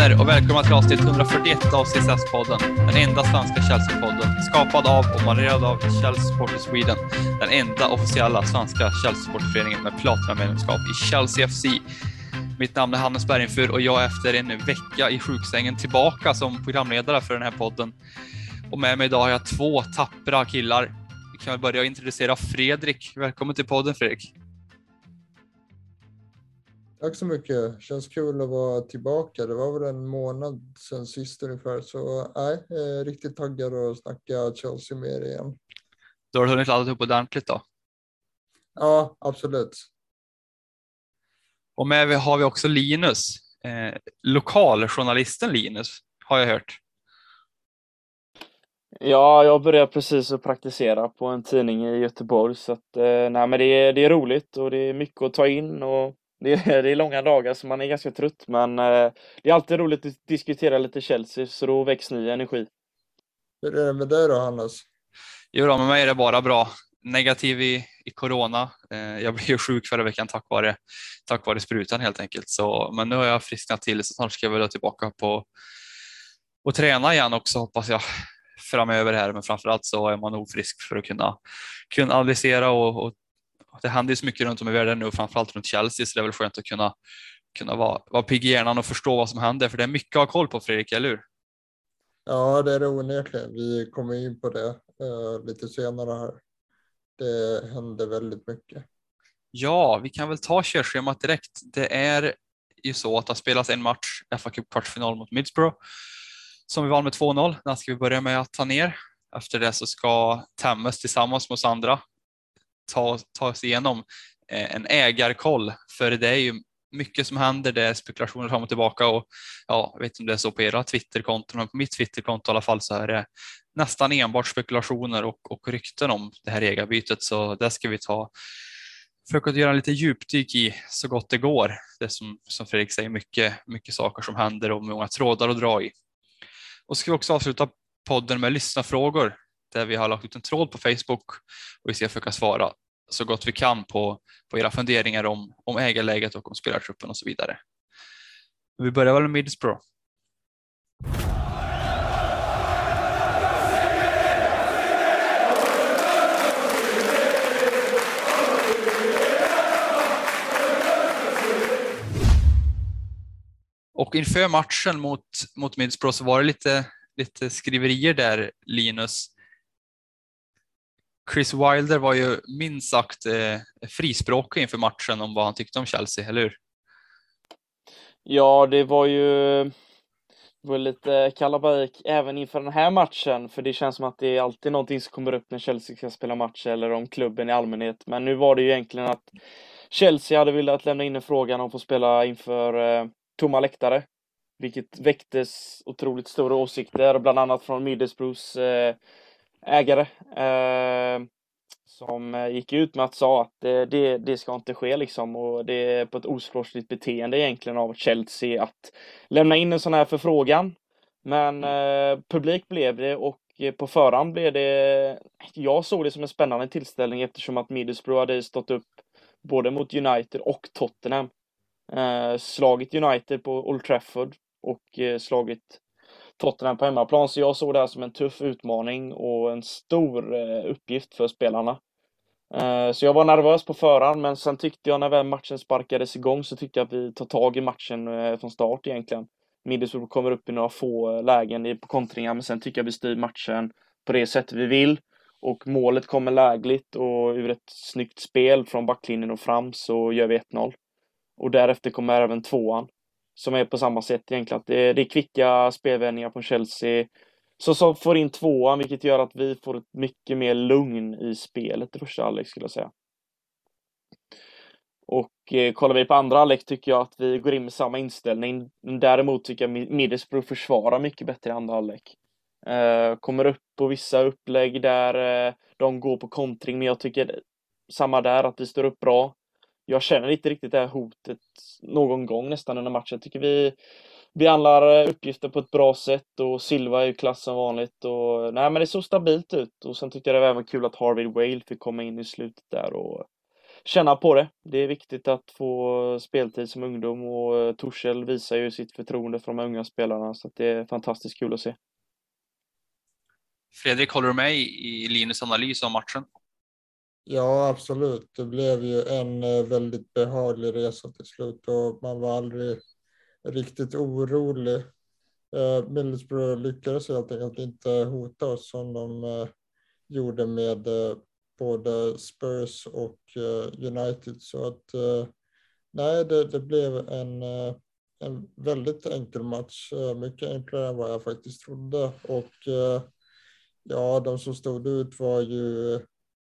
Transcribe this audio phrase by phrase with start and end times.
[0.00, 2.86] Vänner och välkomna till avsnitt 141 av CSS-podden.
[2.86, 4.40] Den enda svenska Chelsea-podden.
[4.42, 6.96] Skapad av och modererad av Chelsea Supporters Sweden.
[7.40, 11.64] Den enda officiella svenska Chelsea-sportföreningen med platinamedlemskap i Chelsea FC.
[12.58, 16.64] Mitt namn är Hannes Bergenfur och jag är efter en vecka i sjuksängen tillbaka som
[16.64, 17.92] programledare för den här podden.
[18.70, 20.94] Och med mig idag har jag två tappra killar.
[21.32, 23.12] Vi kan väl börja introducera Fredrik.
[23.16, 24.34] Välkommen till podden Fredrik.
[27.00, 27.82] Tack så mycket.
[27.82, 29.46] Känns kul att vara tillbaka.
[29.46, 34.54] Det var väl en månad sedan sist ungefär, så nej, är riktigt taggad att snacka
[34.54, 35.58] Chelsea med er igen.
[36.32, 37.62] Då har du hunnit ladda upp ordentligt då?
[38.74, 39.76] Ja, absolut.
[41.74, 43.34] Och med har vi också Linus,
[43.64, 46.78] eh, lokaljournalisten Linus, har jag hört.
[49.00, 53.46] Ja, jag börjar precis att praktisera på en tidning i Göteborg så att eh, nej,
[53.46, 56.52] men det är, det är roligt och det är mycket att ta in och det
[56.52, 59.78] är, det är långa dagar så man är ganska trött men eh, det är alltid
[59.78, 62.66] roligt att diskutera lite Chelsea så då väcks ny energi.
[63.62, 64.80] Hur är det med dig då Hannes?
[65.52, 66.68] Jo då, med mig är det bara bra.
[67.02, 68.70] Negativ i, i corona.
[68.90, 70.76] Eh, jag blev ju sjuk förra veckan tack vare,
[71.24, 72.48] tack vare sprutan helt enkelt.
[72.48, 75.44] Så, men nu har jag frisknat till så snart ska jag väl tillbaka på
[76.64, 78.00] och träna igen också hoppas jag
[78.70, 79.32] framöver här.
[79.32, 81.36] Men framförallt så är man nog frisk för att kunna,
[81.94, 83.14] kunna analysera och, och
[83.82, 86.20] det händer ju så mycket runt om i världen nu, framförallt runt Chelsea, så det
[86.20, 86.94] är väl skönt att kunna,
[87.58, 90.16] kunna vara, vara pigg i hjärnan och förstå vad som händer, för det är mycket
[90.16, 91.20] att ha koll på Fredrik, eller hur?
[92.24, 93.52] Ja, det är det onekligen.
[93.52, 94.68] Vi kommer in på det
[95.04, 96.32] uh, lite senare här.
[97.18, 98.84] Det händer väldigt mycket.
[99.50, 101.60] Ja, vi kan väl ta körschemat direkt.
[101.62, 102.34] Det är
[102.82, 105.76] ju så att det har spelats en match, FA Cup kvartsfinal mot Middlesbrough,
[106.66, 107.56] som vi vann med 2-0.
[107.64, 108.96] Den ska vi börja med att ta ner.
[109.36, 112.00] Efter det så ska Temmes tillsammans med oss andra
[112.94, 114.04] ta, ta oss igenom
[114.52, 116.54] eh, en ägarkoll, för det är ju
[116.92, 119.26] mycket som händer, det är spekulationer fram och tillbaka och
[119.66, 122.50] ja, jag vet inte om det är så på era Twitterkonton, men på mitt Twitterkonto
[122.50, 123.26] i alla fall så är det
[123.74, 128.30] nästan enbart spekulationer och, och rykten om det här ägarbytet, så det ska vi ta
[129.30, 131.74] försöka göra lite djupdyk i så gott det går.
[131.98, 135.58] Det är som, som Fredrik säger, mycket, mycket saker som händer och många trådar att
[135.58, 135.90] dra i.
[136.86, 137.68] Och så ska vi också avsluta
[138.08, 139.36] podden med lyssnarfrågor
[139.72, 141.30] där vi har lagt ut en tråd på Facebook
[141.82, 142.72] och vi ska försöka svara
[143.10, 144.20] så gott vi kan på,
[144.50, 147.58] på era funderingar om, om ägarläget och om spelartruppen och så vidare.
[148.78, 149.80] Vi börjar väl med Middlesbrough.
[163.94, 165.20] Och inför matchen mot,
[165.56, 166.86] mot Middlesbrough så var det lite,
[167.16, 169.26] lite skriverier där, Linus.
[171.34, 175.86] Chris Wilder var ju minst sagt eh, frispråkig inför matchen om vad han tyckte om
[175.86, 176.56] Chelsea, eller hur?
[178.22, 179.64] Ja, det var ju
[180.62, 184.36] det var lite kalabalik även inför den här matchen, för det känns som att det
[184.36, 187.52] är alltid någonting som kommer upp när Chelsea ska spela match eller om klubben i
[187.52, 188.06] allmänhet.
[188.06, 189.30] Men nu var det ju egentligen att
[189.90, 193.06] Chelsea hade velat lämna in en frågan om att få spela inför eh,
[193.36, 194.02] tomma läktare,
[194.58, 198.94] vilket väcktes otroligt stora åsikter, bland annat från Middlesbroughs eh,
[199.66, 200.06] ägare
[200.36, 201.20] eh,
[201.86, 205.64] som gick ut med att sa att det, det, det, ska inte ske liksom och
[205.64, 208.92] det är på ett osportsligt beteende egentligen av Chelsea att
[209.28, 210.74] lämna in en sån här förfrågan.
[211.22, 213.38] Men eh, publik blev det och
[213.76, 215.18] på förhand blev det,
[215.54, 218.86] jag såg det som en spännande tillställning eftersom att Middlesbrough hade stått upp
[219.42, 221.30] både mot United och Tottenham.
[221.92, 225.80] Eh, slagit United på Old Trafford och eh, slagit
[226.40, 230.34] Tottenham på hemmaplan, så jag såg det här som en tuff utmaning och en stor
[230.34, 231.78] eh, uppgift för spelarna.
[232.54, 236.16] Eh, så jag var nervös på förhand, men sen tyckte jag när väl matchen sparkades
[236.16, 239.26] igång så tyckte jag att vi tar tag i matchen eh, från start egentligen.
[239.64, 243.16] Middlesbrough kommer upp i några få lägen på kontringar, men sen tycker jag vi styr
[243.16, 243.72] matchen
[244.06, 245.00] på det sätt vi vill.
[245.42, 250.26] Och målet kommer lägligt och ur ett snyggt spel från backlinjen och fram så gör
[250.26, 250.72] vi 1-0.
[251.36, 252.88] Och därefter kommer även tvåan
[253.40, 254.60] som är på samma sätt egentligen.
[254.60, 257.06] Att det, är, det är kvicka spelvändningar från Chelsea.
[257.58, 261.34] Så som får in tvåan, vilket gör att vi får ett mycket mer lugn i
[261.34, 262.90] spelet i första halvlek skulle jag säga.
[265.06, 267.98] Och eh, kollar vi på andra halvlek tycker jag att vi går in med samma
[267.98, 268.70] inställning.
[269.00, 272.14] Däremot tycker jag Middlesbrough försvarar mycket bättre i andra halvlek.
[272.66, 277.40] Eh, kommer upp på vissa upplägg där eh, de går på kontring, men jag tycker
[277.92, 279.34] samma där, att vi står upp bra
[279.90, 281.38] jag känner inte riktigt det här hotet
[281.82, 283.16] någon gång nästan under matchen.
[283.16, 283.72] Jag tycker vi
[284.34, 288.54] behandlar eh, uppgifter på ett bra sätt och Silva är ju klass som vanligt och
[288.54, 290.96] nej men det såg stabilt ut och sen tyckte jag det var även kul att
[290.96, 293.24] Harvey Whale fick komma in i slutet där och
[293.84, 294.48] känna på det.
[294.64, 299.40] Det är viktigt att få speltid som ungdom och eh, Torshäll visar ju sitt förtroende
[299.40, 301.74] för de unga spelarna så det är fantastiskt kul att se.
[303.82, 306.24] Fredrik, håller du med i Linus analys av matchen?
[307.24, 308.30] Ja, absolut.
[308.36, 312.78] Det blev ju en eh, väldigt behaglig resa till slut och man var aldrig
[313.42, 314.76] riktigt orolig
[315.56, 319.48] eh, Middlesbrough lyckades helt enkelt inte hota oss som de eh,
[320.08, 320.88] gjorde med
[321.58, 323.18] både Spurs och
[323.78, 324.42] United.
[324.42, 324.84] Så att
[325.90, 327.42] nej, det, det blev en,
[328.18, 329.92] en väldigt enkel match.
[330.16, 332.12] mycket enklare än vad jag faktiskt trodde.
[332.22, 332.68] Och
[333.82, 336.00] ja, de som stod ut var ju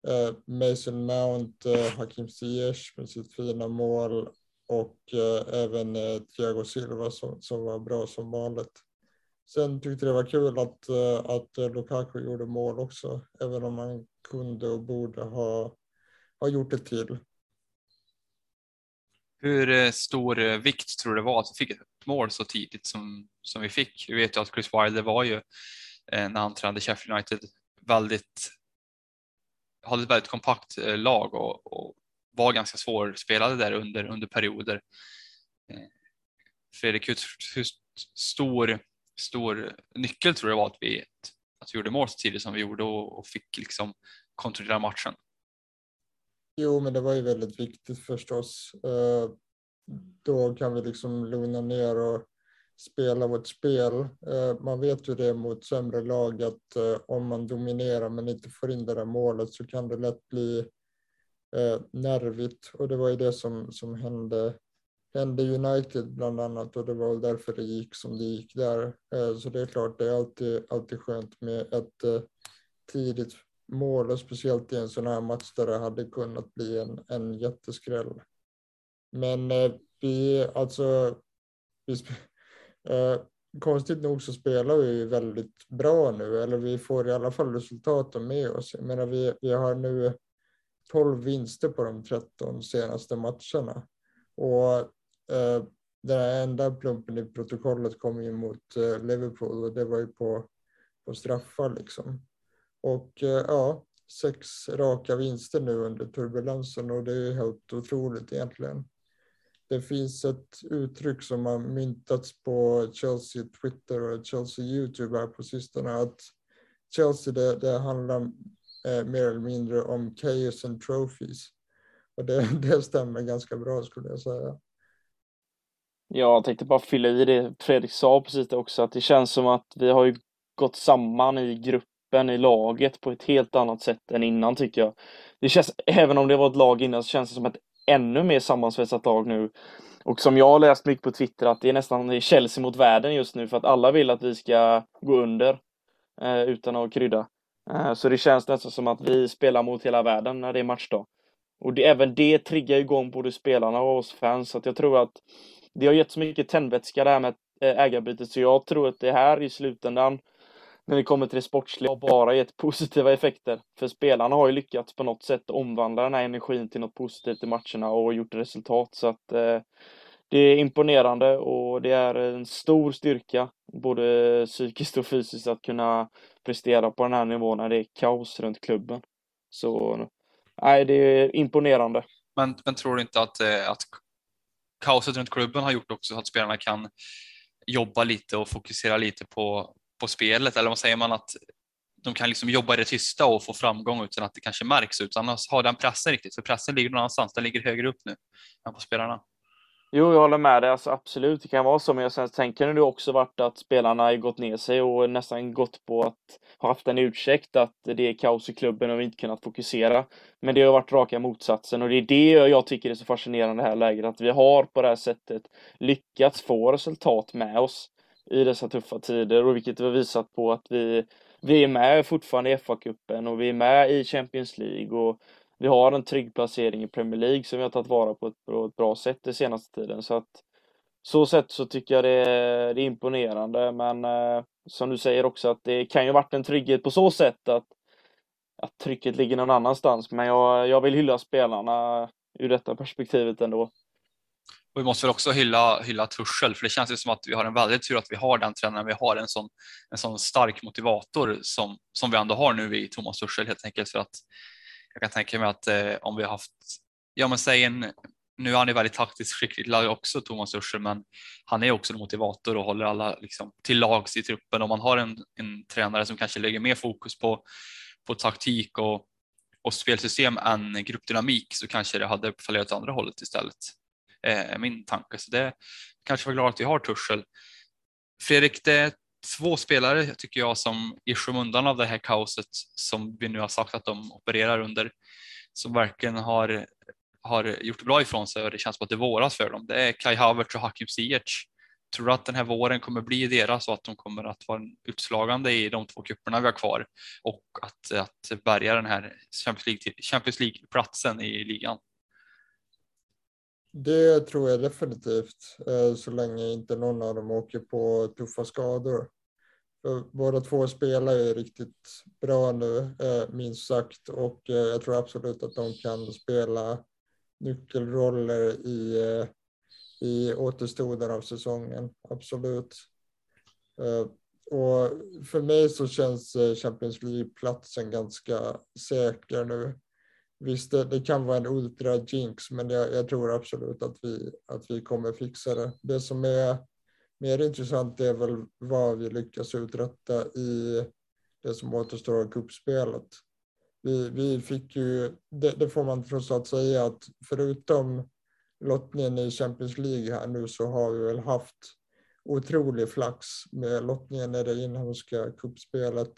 [0.08, 4.28] Eh, Mason Mount, eh, Hakim Ziyech med sitt fina mål
[4.69, 5.94] och eh, även
[6.26, 8.81] Thiago Silva som, som var bra som vanligt.
[9.46, 10.88] Sen tyckte det var kul att,
[11.31, 15.76] att Lukaku gjorde mål också, även om han kunde och borde ha,
[16.40, 17.19] ha gjort det till.
[19.38, 23.28] Hur stor vikt tror du det var att vi fick ett mål så tidigt som,
[23.43, 24.05] som vi fick?
[24.08, 25.40] Vi vet ju att Chris Wilder var ju
[26.10, 27.40] när han tränade Sheffield United
[27.87, 28.50] väldigt
[29.82, 31.94] hade ett väldigt kompakt eh, lag och, och
[32.31, 34.82] var ganska svårspelade där under, under perioder.
[35.73, 35.88] Eh,
[36.81, 37.19] Fredrik, hur,
[37.55, 37.64] hur
[38.14, 38.81] stor
[39.20, 41.05] stor nyckel tror jag var att vi,
[41.58, 43.94] att vi gjorde mål så tidigt som vi gjorde och, och fick liksom
[44.34, 45.14] kontrollera matchen.
[46.56, 48.75] Jo, men det var ju väldigt viktigt förstås.
[48.75, 49.31] Eh,
[50.23, 52.26] då kan vi liksom lugna ner och
[52.76, 53.92] spela vårt spel.
[54.26, 58.48] Eh, man vet ju det mot sämre lag att eh, om man dominerar men inte
[58.50, 60.58] får in det där målet så kan det lätt bli
[61.56, 64.58] eh, nervigt och det var ju det som, som hände
[65.14, 68.96] hände United bland annat och det var väl därför det gick som det gick där.
[69.38, 72.24] Så det är klart, det är alltid, alltid skönt med ett
[72.92, 73.34] tidigt
[73.66, 77.34] mål och speciellt i en sån här match där det hade kunnat bli en, en
[77.34, 78.20] jätteskräll.
[79.10, 79.50] Men
[80.00, 81.16] vi, alltså,
[81.86, 81.96] vi,
[82.88, 83.20] Eh,
[83.61, 88.26] konstigt nog så spelar vi väldigt bra nu, eller vi får i alla fall resultaten
[88.26, 88.75] med oss.
[88.75, 90.12] Jag menar, vi, vi har nu
[90.93, 93.87] 12 vinster på de 13 senaste matcherna.
[94.34, 94.93] Och
[95.32, 95.64] Eh,
[96.02, 100.46] den enda plumpen i protokollet kom ju mot eh, Liverpool och det var ju på,
[101.05, 102.26] på straffar liksom.
[102.81, 103.84] Och eh, ja,
[104.20, 108.84] sex raka vinster nu under turbulensen och det är ju helt otroligt egentligen.
[109.72, 115.42] Det finns ett uttryck som har myntats på Chelsea Twitter och Chelsea Youtube här på
[115.42, 116.20] sistone att
[116.96, 118.20] Chelsea det, det handlar
[118.88, 121.48] eh, mer eller mindre om chaos and trophies.
[122.17, 124.58] Och det, det stämmer ganska bra skulle jag säga.
[126.08, 129.46] Jag tänkte bara fylla i det Fredrik sa precis det också, att det känns som
[129.46, 130.17] att vi har ju
[130.55, 134.94] gått samman i gruppen, i laget på ett helt annat sätt än innan tycker jag.
[135.41, 138.22] Det känns, även om det var ett lag innan, så känns det som ett ännu
[138.22, 139.51] mer sammansvetsat lag nu.
[140.05, 143.15] Och som jag har läst mycket på Twitter, att det är nästan Chelsea mot världen
[143.15, 145.58] just nu, för att alla vill att vi ska gå under
[146.22, 147.27] eh, utan att krydda.
[147.70, 150.65] Eh, så det känns nästan som att vi spelar mot hela världen när det är
[150.65, 151.06] matchdag.
[151.60, 155.03] Och det, även det triggar igång både spelarna och oss fans, så att jag tror
[155.03, 155.12] att
[155.74, 159.01] det har gett så mycket tändvätska det här med eh, ägarbytet så jag tror att
[159.01, 160.19] det här i slutändan
[160.86, 163.60] när vi kommer till det sportsliga har bara gett positiva effekter.
[163.79, 167.43] För spelarna har ju lyckats på något sätt omvandla den här energin till något positivt
[167.43, 168.94] i matcherna och gjort resultat.
[168.94, 169.60] Så att eh,
[170.29, 176.08] det är imponerande och det är en stor styrka, både psykiskt och fysiskt, att kunna
[176.44, 179.03] prestera på den här nivån när det är kaos runt klubben.
[179.51, 179.98] Så
[180.62, 182.05] nej, det är imponerande.
[182.36, 183.82] Men, men tror du inte att, eh, att
[184.84, 186.89] kaoset runt klubben har gjort också att spelarna kan
[187.67, 191.31] jobba lite och fokusera lite på, på spelet eller vad säger man att
[192.05, 195.01] de kan liksom jobba i det tysta och få framgång utan att det kanske märks
[195.01, 198.01] utan att ha den pressen riktigt för pressen ligger någon annanstans, den ligger högre upp
[198.05, 198.17] nu
[198.69, 199.21] än på spelarna.
[199.94, 200.71] Jo, jag håller med dig.
[200.71, 201.94] Alltså, absolut, det kan vara så.
[201.94, 205.55] Men jag sen tänker det också varit att spelarna har gått ner sig och nästan
[205.55, 209.05] gått på att ha haft en ursäkt att det är kaos i klubben och vi
[209.05, 210.05] inte kunnat fokusera.
[210.41, 213.63] Men det har varit raka motsatsen och det är det jag tycker är så fascinerande
[213.63, 214.05] i det här läget.
[214.05, 215.43] Att vi har på det här sättet
[215.79, 217.89] lyckats få resultat med oss
[218.31, 221.05] i dessa tuffa tider och vilket vi har visat på att vi,
[221.41, 225.19] vi är med fortfarande i FA-cupen och vi är med i Champions League och
[225.58, 228.34] vi har en trygg placering i Premier League som vi har tagit vara på ett,
[228.46, 230.02] på ett bra sätt den senaste tiden.
[230.02, 230.44] Så att
[231.02, 235.24] så sätt så tycker jag det är, det är imponerande, men eh, som du säger
[235.24, 237.67] också att det kan ju varit en trygghet på så sätt att,
[238.62, 240.10] att trycket ligger någon annanstans.
[240.10, 243.70] Men jag, jag vill hylla spelarna ur detta perspektivet ändå.
[244.74, 247.34] Och vi måste väl också hylla, hylla Tursel, för det känns ju som att vi
[247.34, 248.86] har en väldigt tur att vi har den tränaren.
[248.86, 249.48] Vi har en sån,
[249.91, 253.88] en sån stark motivator som, som vi ändå har nu i Thomas Tursel helt enkelt
[253.88, 254.10] för att
[254.94, 256.52] jag kan tänka mig att eh, om vi har haft
[257.14, 257.93] ja men säg en,
[258.38, 261.05] nu är han ju väldigt taktiskt skicklig också Thomas Tursel, men
[261.44, 264.62] han är också en motivator och håller alla liksom till lags i truppen.
[264.62, 267.43] Om man har en, en tränare som kanske lägger mer fokus på,
[268.06, 269.06] på taktik och,
[269.62, 273.56] och spelsystem än gruppdynamik så kanske det hade fallerat åt andra hållet istället.
[274.26, 275.52] Eh, är min tanke, så det
[276.05, 277.24] kanske var glad att vi har Tursel.
[278.22, 278.93] Fredrik, det är
[279.38, 283.48] två spelare tycker jag som i skymundan av det här kaoset som vi nu har
[283.48, 284.91] sagt att de opererar under
[285.52, 286.67] som verkligen har,
[287.22, 289.67] har gjort bra ifrån sig och det känns som att det våras för dem.
[289.67, 291.46] Det är Kai Havertz och Hakim Ziyech.
[291.96, 294.62] Tror du att den här våren kommer bli deras och att de kommer att vara
[294.88, 296.86] utslagande i de två kupperna vi har kvar
[297.22, 301.79] och att, att bärga den här Champions League, Champions League platsen i ligan?
[303.74, 309.10] Det tror jag definitivt, eh, så länge inte någon av dem åker på tuffa skador.
[310.12, 315.43] Båda två spelar ju riktigt bra nu, eh, minst sagt, och eh, jag tror absolut
[315.43, 316.84] att de kan spela
[317.41, 318.98] nyckelroller i,
[320.00, 321.91] i återstoden av säsongen.
[322.08, 322.74] Absolut.
[324.50, 324.91] Och
[325.26, 329.79] för mig så känns Champions League-platsen ganska säker nu.
[330.44, 334.32] Visst, det, det kan vara en ultra jinx, men jag, jag, tror absolut att vi,
[334.46, 335.72] att vi kommer fixa det.
[335.82, 336.56] Det som är
[337.20, 340.84] mer intressant är väl vad vi lyckas uträtta i
[341.43, 343.06] det som återstår av kuppspelet.
[343.82, 348.08] Vi, vi fick ju, det, det, får man trots allt säga, att förutom
[348.65, 351.56] lottningen i Champions League här nu så har vi väl haft
[352.25, 356.13] otrolig flax med lottningen i det inhemska kuppspelet.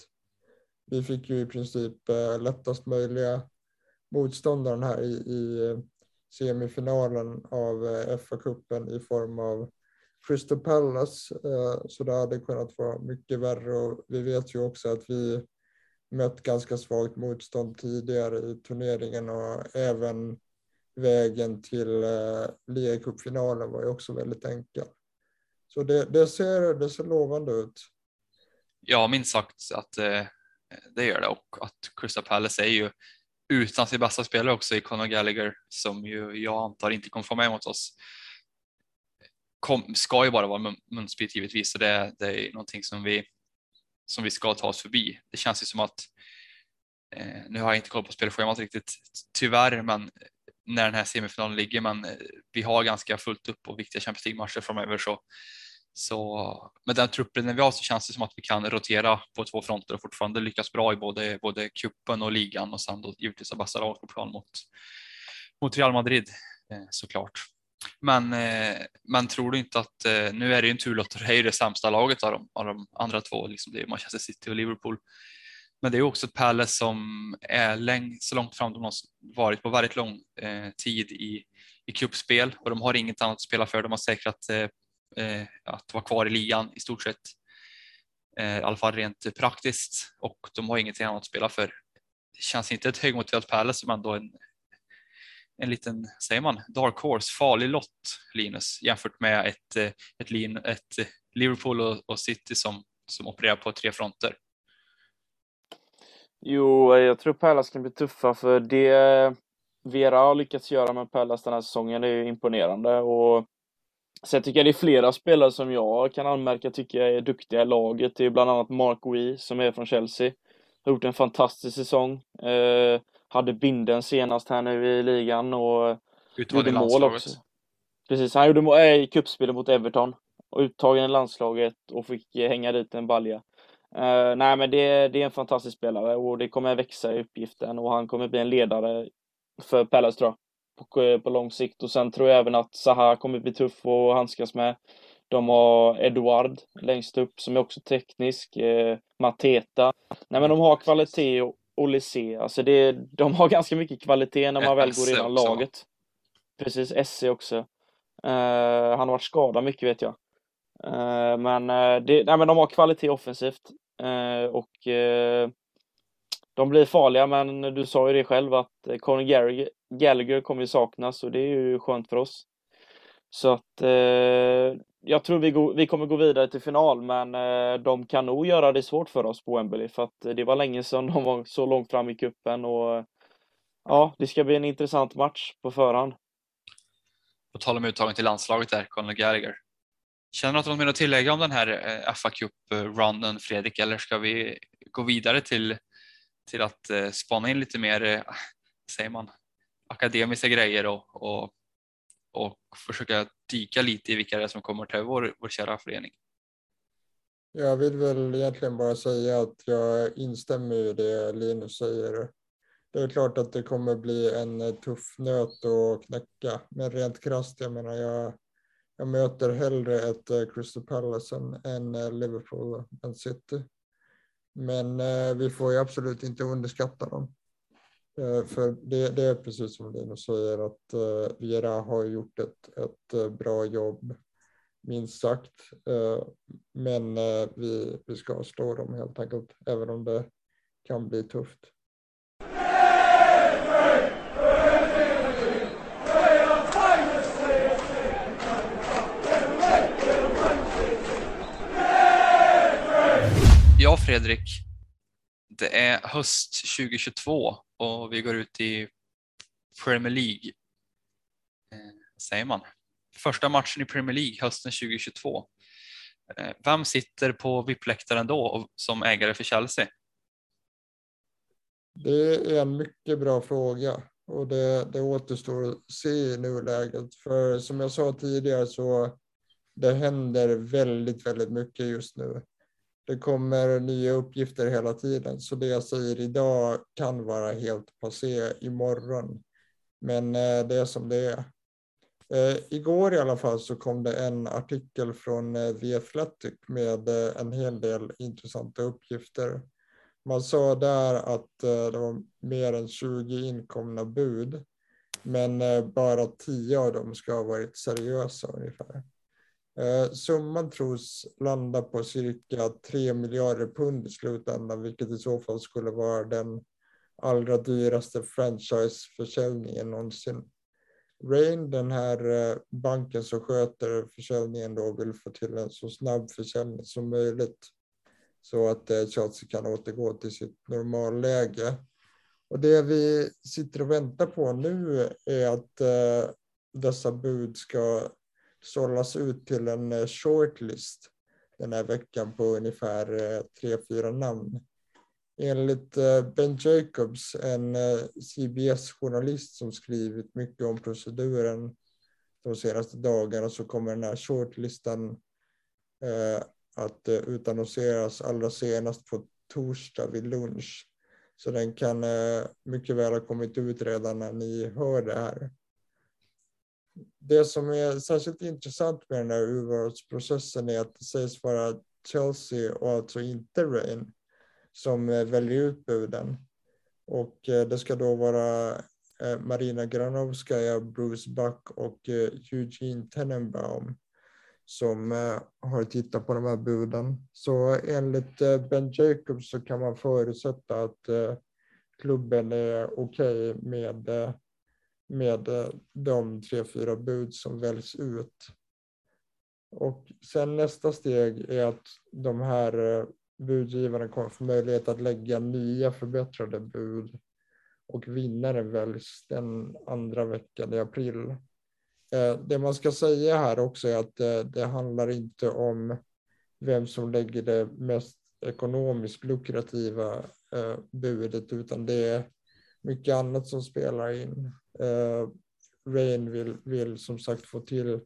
[0.87, 3.43] Vi fick ju i princip eh, lättast möjliga
[4.15, 5.79] motståndaren här i, i eh,
[6.39, 9.71] semifinalen av eh, FA-cupen i form av
[10.27, 11.35] Crystal Palace.
[11.35, 15.43] Eh, så det hade kunnat vara mycket värre och vi vet ju också att vi
[16.11, 20.39] mött ganska svagt motstånd tidigare i turneringen och även
[20.95, 24.87] vägen till eh, ligacupfinalen var ju också väldigt enkel.
[25.67, 27.81] Så det, det, ser, det ser lovande ut.
[28.81, 29.93] Ja, minst sagt att
[30.91, 32.91] det gör det och att Crystal Palace är ju
[33.49, 37.35] utan sin bästa spelare också i Conor Gallagher som ju jag antar inte kommer få
[37.35, 37.97] med mot oss.
[39.61, 43.25] Kom, ska ju bara vara munsprit givetvis så det, det är någonting som vi
[44.07, 45.21] som vi ska ta oss förbi.
[45.31, 46.01] Det känns ju som att
[47.17, 48.93] eh, nu har jag inte koll på spelschemat riktigt
[49.39, 50.09] tyvärr, men eh,
[50.67, 52.11] när den här semifinalen ligger, men eh,
[52.53, 55.21] vi har ganska fullt upp och viktiga Champions League-matcher framöver så
[55.97, 59.45] så med den truppen vi har så känns det som att vi kan rotera på
[59.45, 63.15] två fronter och fortfarande lyckas bra i både, både kuppen och ligan och sen då
[63.19, 64.51] givetvis av bästa lag på plan mot,
[65.63, 66.29] mot Real Madrid
[66.73, 67.33] eh, såklart.
[68.01, 68.77] Men, eh,
[69.09, 71.37] men tror du inte att, eh, nu är det ju en turlott och det är
[71.37, 74.51] ju det sämsta laget av de, av de andra två, liksom det är Manchester City
[74.51, 74.97] och Liverpool.
[75.83, 78.93] Men det är också ett Palace som är läng, så långt fram de har
[79.37, 81.45] varit på väldigt lång eh, tid i,
[81.87, 83.83] i kuppspel och de har inget annat att spela för.
[83.83, 84.69] De har säkrat eh,
[85.17, 87.21] Eh, att vara kvar i ligan i stort sett.
[88.41, 91.67] Eh, I alla fall rent praktiskt och de har ingenting annat att spela för.
[92.35, 94.31] Det känns inte ett högmotiverat Palace som ändå en,
[95.63, 99.85] en liten, säger man, dark horse, farlig lott Linus jämfört med ett, eh,
[100.19, 100.31] ett,
[100.67, 104.37] ett, ett Liverpool och, och City som, som opererar på tre fronter.
[106.41, 109.35] Jo, jag tror Palace kan bli tuffa för det
[109.85, 113.47] Vera har lyckats göra med Palace den här säsongen är ju imponerande och
[114.25, 117.63] Sen tycker jag det är flera spelare som jag kan anmärka tycker jag är duktiga
[117.63, 118.17] i laget.
[118.17, 120.33] Det är bland annat Mark Wee som är från Chelsea.
[120.85, 122.23] Har gjort en fantastisk säsong.
[122.43, 125.99] Eh, hade binden senast här nu i ligan och
[126.37, 127.31] gjorde mål också.
[128.09, 130.15] Precis, han gjorde mål äh, i cupspelet mot Everton.
[130.51, 133.37] Och uttagen i landslaget och fick hänga dit en balja.
[133.97, 137.79] Uh, nej men det, det är en fantastisk spelare och det kommer växa i uppgiften
[137.79, 139.09] och han kommer bli en ledare
[139.63, 140.37] för Palace tror jag
[140.77, 141.83] på, på lång sikt.
[141.83, 144.77] Och sen tror jag även att Zaha kommer bli tuff att handskas med.
[145.29, 148.57] De har Eduard längst upp som är också teknisk.
[148.57, 149.93] Eh, Mateta.
[150.29, 152.39] Nej men de har kvalitet och Olise.
[152.41, 155.85] Alltså det, de har ganska mycket kvalitet när man väl går igenom laget.
[156.59, 157.57] Precis, SC också.
[158.27, 160.15] Uh, han har varit skadad mycket vet jag.
[160.87, 163.71] Uh, men, uh, det, nej, men de har kvalitet offensivt.
[164.51, 164.89] och
[166.55, 170.63] de blir farliga, men du sa ju det själv att eh, Conor Gallagher, Gallagher kommer
[170.63, 172.47] ju saknas och det är ju skönt för oss.
[173.31, 177.75] Så att eh, jag tror vi, go vi kommer gå vidare till final, men eh,
[177.75, 180.57] de kan nog göra det svårt för oss på Wembley för att eh, det var
[180.57, 183.05] länge sedan de var så långt fram i kuppen och
[183.85, 186.15] ja, det ska bli en intressant match på förhand.
[187.53, 189.55] På tal om uttagen till landslaget där, Conor Gallagher.
[190.33, 191.67] Känner du att du har något mer att tillägga om den här
[192.07, 194.59] eh, FA Cup-runden Fredrik, eller ska vi
[194.91, 195.77] gå vidare till,
[196.51, 198.23] till att eh, spana in lite mer, eh,
[198.97, 199.31] säger man,
[199.89, 201.51] akademiska grejer och, och,
[202.33, 206.13] och försöka dyka lite i vilka det är som kommer till vår, vår kära förening.
[207.53, 212.29] Jag vill väl egentligen bara säga att jag instämmer i det Linus säger.
[212.93, 217.21] Det är klart att det kommer bli en eh, tuff nöt att knäcka, men rent
[217.21, 218.33] krasst, jag menar, jag,
[218.97, 223.65] jag möter hellre ett eh, Crystal Palace än än eh, Liverpool än City.
[224.55, 227.35] Men eh, vi får ju absolut inte underskatta dem.
[228.19, 232.79] Eh, för det, det, är precis som Linus säger att eh, Vera har gjort ett,
[232.79, 234.15] ett eh, bra jobb
[234.81, 235.73] minst sagt.
[235.91, 236.25] Eh,
[236.73, 240.25] men eh, vi, vi ska slå dem helt enkelt, även om det
[240.85, 241.59] kan bli tufft.
[253.79, 254.41] Ja, Fredrik.
[255.49, 258.89] Det är höst 2022 och vi går ut i
[259.85, 260.53] Premier League.
[261.73, 262.61] Eh, vad säger man?
[263.17, 265.47] första matchen i Premier League hösten 2022.
[266.37, 269.89] Eh, vem sitter på VIP-läktaren då som ägare för Chelsea?
[271.95, 277.15] Det är en mycket bra fråga och det, det återstår att se i nuläget.
[277.15, 279.19] För som jag sa tidigare så
[279.77, 282.43] det händer väldigt, väldigt mycket just nu.
[283.07, 288.53] Det kommer nya uppgifter hela tiden, så det jag säger idag kan vara helt passé
[288.61, 289.43] imorgon.
[290.01, 291.45] Men eh, det är som det är.
[292.35, 297.09] Eh, igår i alla fall så kom det en artikel från eh, The Athletic med
[297.09, 299.61] en hel del intressanta uppgifter.
[300.25, 304.65] Man sa där att det var mer än 20 inkomna bud,
[305.23, 305.59] men
[305.93, 309.03] bara 10 av dem ska ha varit seriösa ungefär.
[309.79, 315.61] Eh, summan tros landa på cirka 3 miljarder pund i slutändan, vilket i så fall
[315.61, 316.61] skulle vara den
[317.23, 320.51] allra dyraste franchiseförsäljningen någonsin.
[321.25, 326.31] Rain, den här eh, banken som sköter försäljningen då, vill få till en så snabb
[326.31, 327.59] försäljning som möjligt
[328.43, 331.75] så att eh, Chelsea kan återgå till sitt normalläge.
[332.49, 336.31] Och det vi sitter och väntar på nu är att eh,
[336.73, 338.09] dessa bud ska
[338.65, 341.11] sållas ut till en eh, shortlist
[341.59, 344.61] den här veckan på ungefär eh, tre, fyra namn.
[345.37, 347.77] Enligt eh, Ben Jacobs, en
[348.21, 351.77] CBS-journalist som skrivit mycket om proceduren
[352.45, 355.17] de senaste dagarna, så kommer den här shortlistan
[356.77, 360.89] att utannonseras allra senast på torsdag vid lunch.
[361.37, 362.05] Så den kan
[362.65, 365.51] mycket väl ha kommit ut redan när ni hör det här.
[367.19, 371.75] Det som är särskilt intressant med den här urvalsprocessen är att det sägs vara
[372.09, 374.13] Chelsea och alltså inte Rain
[374.73, 376.37] som eh, väljer ut buden.
[377.07, 378.77] Och eh, det ska då vara
[379.21, 382.09] eh, Marina Granovskaja, Bruce Buck och
[382.53, 383.97] Eugene Tenenbaum
[384.67, 385.11] som
[385.61, 387.27] har tittat på de här buden.
[387.33, 388.39] Så enligt
[388.71, 391.01] Ben Jacobs så kan man förutsätta att
[392.03, 394.33] klubben är okej okay med,
[395.07, 398.47] med eh, de tre, fyra bud som väljs ut.
[399.71, 403.07] Och sen nästa steg är att de här eh,
[403.39, 407.19] budgivarna kommer få möjlighet att lägga nya förbättrade bud
[407.87, 411.31] och vinnaren väljs den andra veckan i april.
[412.13, 414.17] Eh, det man ska säga här också är att
[414.53, 415.97] det, handlar inte om
[416.61, 420.25] vem som lägger det mest ekonomiskt lukrativa
[420.91, 422.31] budet utan det är
[422.83, 424.53] mycket annat som spelar in.
[424.81, 425.29] Eh,
[425.87, 428.01] Rain vill, vill som sagt få till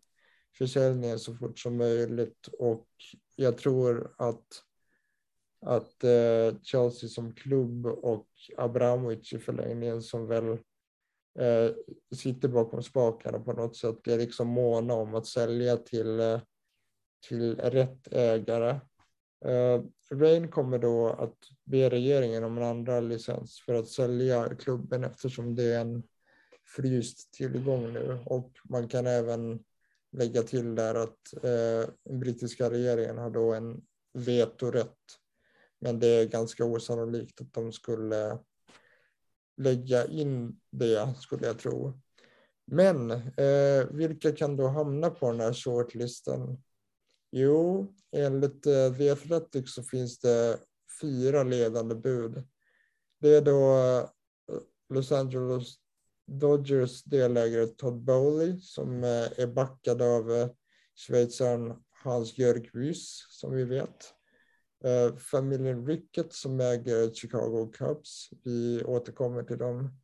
[0.59, 2.88] försäljningen så fort som möjligt och
[3.37, 4.64] jag tror att
[5.61, 10.48] att eh, Chelsea som klubb och Abramovic i förlängningen som väl
[11.38, 11.74] eh,
[12.14, 16.40] sitter bakom spakarna på något sätt är liksom måna om att sälja till, eh,
[17.28, 18.70] till rätt ägare.
[19.44, 25.04] Eh, Rain kommer då att be regeringen om en andra licens för att sälja klubben
[25.04, 26.02] eftersom det är en
[26.76, 29.64] fryst tillgång nu och man kan även
[30.12, 34.96] lägga till där att eh, brittiska regeringen har då en vetorätt
[35.81, 38.38] men det är ganska osannolikt att de skulle
[39.57, 42.00] lägga in det, skulle jag tro.
[42.64, 46.62] Men eh, vilka kan då hamna på den här shortlisten?
[47.31, 50.59] Jo, enligt eh, The Athletic så finns det
[51.00, 52.42] fyra ledande bud.
[53.20, 54.09] Det är då eh,
[54.94, 55.74] Los Angeles
[56.29, 60.49] Dodgers delägare Todd Bowley som eh, är backad av eh,
[60.97, 64.14] schweizaren Hans-Jörg Wyss som vi vet.
[64.85, 68.31] Eh, familjen Rickett som äger Chicago Cubs.
[68.45, 70.01] Vi återkommer till dem.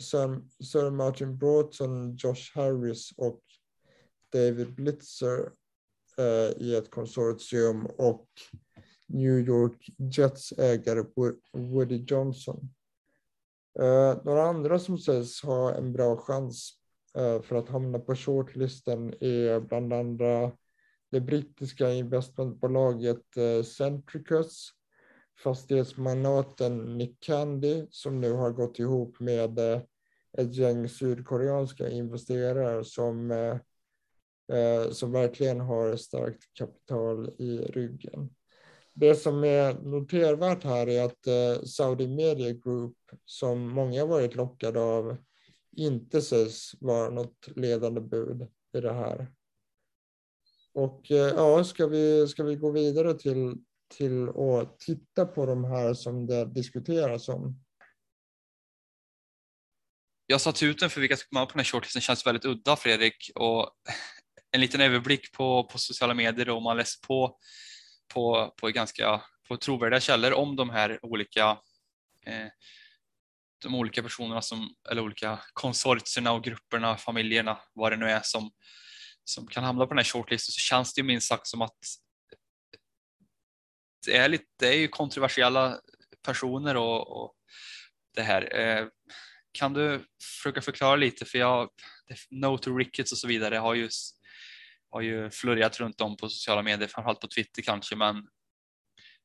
[0.00, 3.40] Sir, Martin Broughton, Josh Harris och
[4.32, 5.50] David Blitzer
[6.56, 8.28] i ett konsortium och
[9.06, 11.04] New York Jets ägare
[11.52, 12.70] Woody Johnson.
[13.78, 16.70] Eh, några andra som sägs ha en bra chans
[17.16, 20.52] eh, för att hamna på shortlisten är bland andra
[21.10, 24.70] det brittiska investmentbolaget eh, Centricus,
[25.44, 29.80] fastighetsmagnaten Nick Candy som nu har gått ihop med eh,
[30.38, 33.56] ett gäng sydkoreanska investerare som, eh,
[34.58, 38.35] eh som verkligen har starkt kapital i ryggen.
[38.98, 44.80] Det som är notervärt här är att eh, Saudi Media Group, som många varit lockade
[44.80, 45.16] av,
[45.76, 48.42] inte sägs vara något ledande bud
[48.76, 49.32] i det här.
[50.72, 53.54] Och eh, ja, ska vi, ska vi gå vidare till,
[53.96, 57.60] till att titta på de här som det diskuteras om?
[60.26, 62.76] Jag satte ut den för vilka som kommer på den här shortlisten känns väldigt udda
[62.76, 63.70] Fredrik och
[64.50, 67.38] en liten överblick på, på sociala medier och man läser på
[68.14, 71.58] på, på ganska på trovärdiga källor om de här olika
[72.26, 72.48] eh,
[73.62, 78.50] de olika personerna som eller olika konsortierna och grupperna, familjerna, vad det nu är som
[79.28, 81.78] som kan hamna på den här shortlisten så känns det ju minst sagt som att
[84.06, 85.80] det är, lite, det är ju kontroversiella
[86.22, 87.34] personer och, och
[88.14, 88.56] det här.
[88.56, 88.86] Eh,
[89.52, 91.70] kan du försöka förklara lite för jag,
[92.30, 93.88] No to Rickets och så vidare har ju,
[94.96, 98.16] har ju flurjat runt om på sociala medier, framförallt på Twitter kanske, men,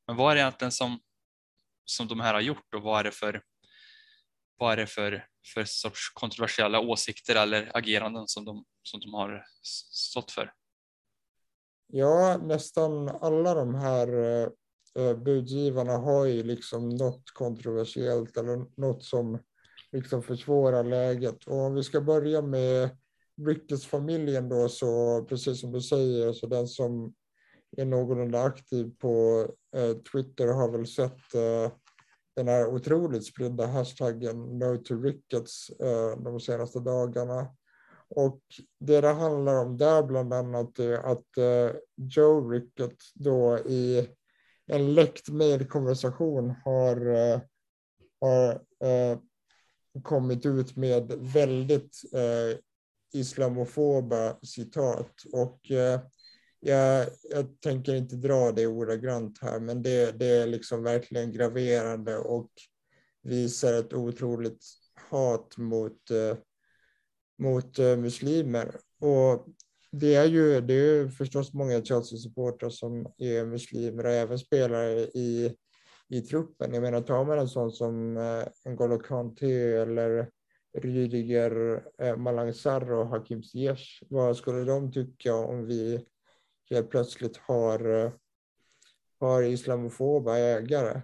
[0.06, 1.00] men vad är det egentligen som,
[1.84, 3.42] som de här har gjort och vad är det för,
[4.58, 9.44] vad är det för, för sorts kontroversiella åsikter eller ageranden som de, som de har
[9.92, 10.52] stått för?
[11.86, 14.48] Ja, nästan alla de här eh,
[14.98, 19.38] eh, budgivarna har ju liksom något kontroversiellt eller något som
[19.92, 21.44] liksom försvårar läget.
[21.46, 23.01] Och om vi ska börja med
[23.46, 27.14] Ricketts-familjen då, så precis som du säger, så den som
[27.76, 31.72] är någorlunda aktiv på eh, Twitter har väl sett eh,
[32.36, 37.46] den här otroligt spridda hashtaggen No to Rickets eh, de senaste dagarna.
[38.08, 38.40] Och
[38.80, 44.08] det det handlar om där bland annat är att eh, Joe Rickett då i
[44.66, 47.40] en läckt mejlkonversation har, eh,
[48.20, 48.50] har
[48.84, 49.18] eh,
[50.02, 52.58] kommit ut med väldigt eh,
[53.12, 55.22] islamofoba citat.
[55.32, 56.00] Och eh,
[56.60, 62.16] jag, jag tänker inte dra det ordagrant här, men det, det är liksom verkligen graverande
[62.18, 62.50] och
[63.22, 64.64] visar ett otroligt
[65.10, 66.36] hat mot, eh,
[67.38, 68.76] mot eh, muslimer.
[69.00, 69.46] Och
[69.92, 75.56] det är ju det är förstås många Chelsea-supportrar som är muslimer och även spelare i,
[76.08, 76.74] i truppen.
[76.74, 80.30] Jag menar, tar man en sån som eh, N'Golo Kanté eller
[80.74, 86.06] Rydiger, eh, Malang Sarr och Hakim Ziyech, vad skulle de tycka om vi
[86.70, 88.12] helt plötsligt har, eh,
[89.20, 91.02] har islamofoba ägare.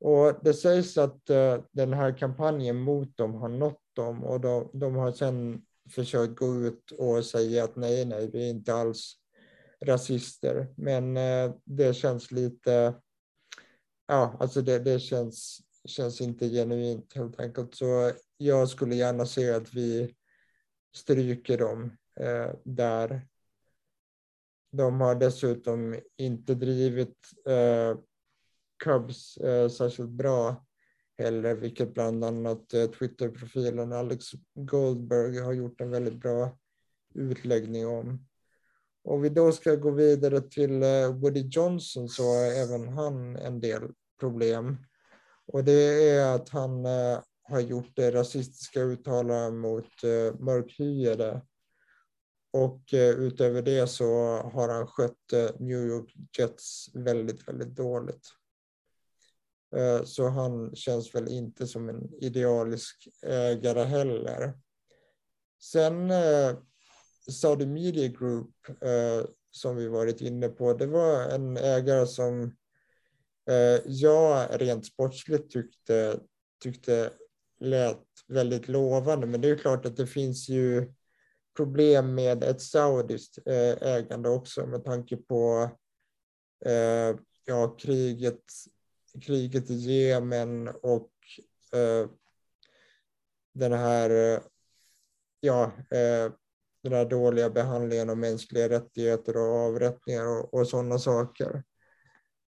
[0.00, 4.70] Och det sägs att eh, den här kampanjen mot dem har nått dem och de,
[4.72, 5.62] de har sedan
[5.94, 9.14] försökt gå ut och säga att nej, nej, vi är inte alls
[9.84, 10.74] rasister.
[10.76, 11.14] Men
[11.64, 12.94] det känns lite,
[14.06, 17.74] ja, alltså det, det känns, känns inte genuint helt enkelt.
[17.74, 20.14] Så jag skulle gärna se att vi
[20.94, 23.28] stryker dem eh, där
[24.72, 27.98] de har dessutom inte drivit eh,
[28.84, 30.66] Cubs eh, särskilt bra
[31.18, 36.58] heller, vilket bland annat eh, Twitterprofilen Alex Goldberg har gjort en väldigt bra
[37.14, 38.26] utläggning om.
[39.04, 43.60] Om vi då ska gå vidare till eh, Woody Johnson så har även han en
[43.60, 43.82] del
[44.20, 44.76] problem.
[45.46, 51.42] Och det är att han eh, har gjort eh, rasistiska uttalanden mot eh, mörkhyade
[52.52, 58.28] och eh, utöver det så har han skött eh, New York Jets väldigt, väldigt dåligt.
[59.76, 64.52] Eh, så han känns väl inte som en idealisk ägare heller.
[65.62, 66.56] Sen eh,
[67.30, 72.56] Saudi Media Group eh, som vi varit inne på, det var en ägare som
[73.84, 76.20] jag rent sportsligt tyckte,
[76.62, 77.12] tyckte
[77.60, 79.26] lät väldigt lovande.
[79.26, 80.92] Men det är klart att det finns ju
[81.56, 85.70] problem med ett saudiskt eh, ägande också med tanke på
[86.64, 88.44] eh, ja, kriget,
[89.22, 91.10] kriget i Jemen och
[91.72, 92.10] eh,
[93.52, 94.40] den här
[95.40, 96.32] ja, eh,
[96.82, 101.62] den här dåliga behandlingen av mänskliga rättigheter och avrättningar och, och sådana saker.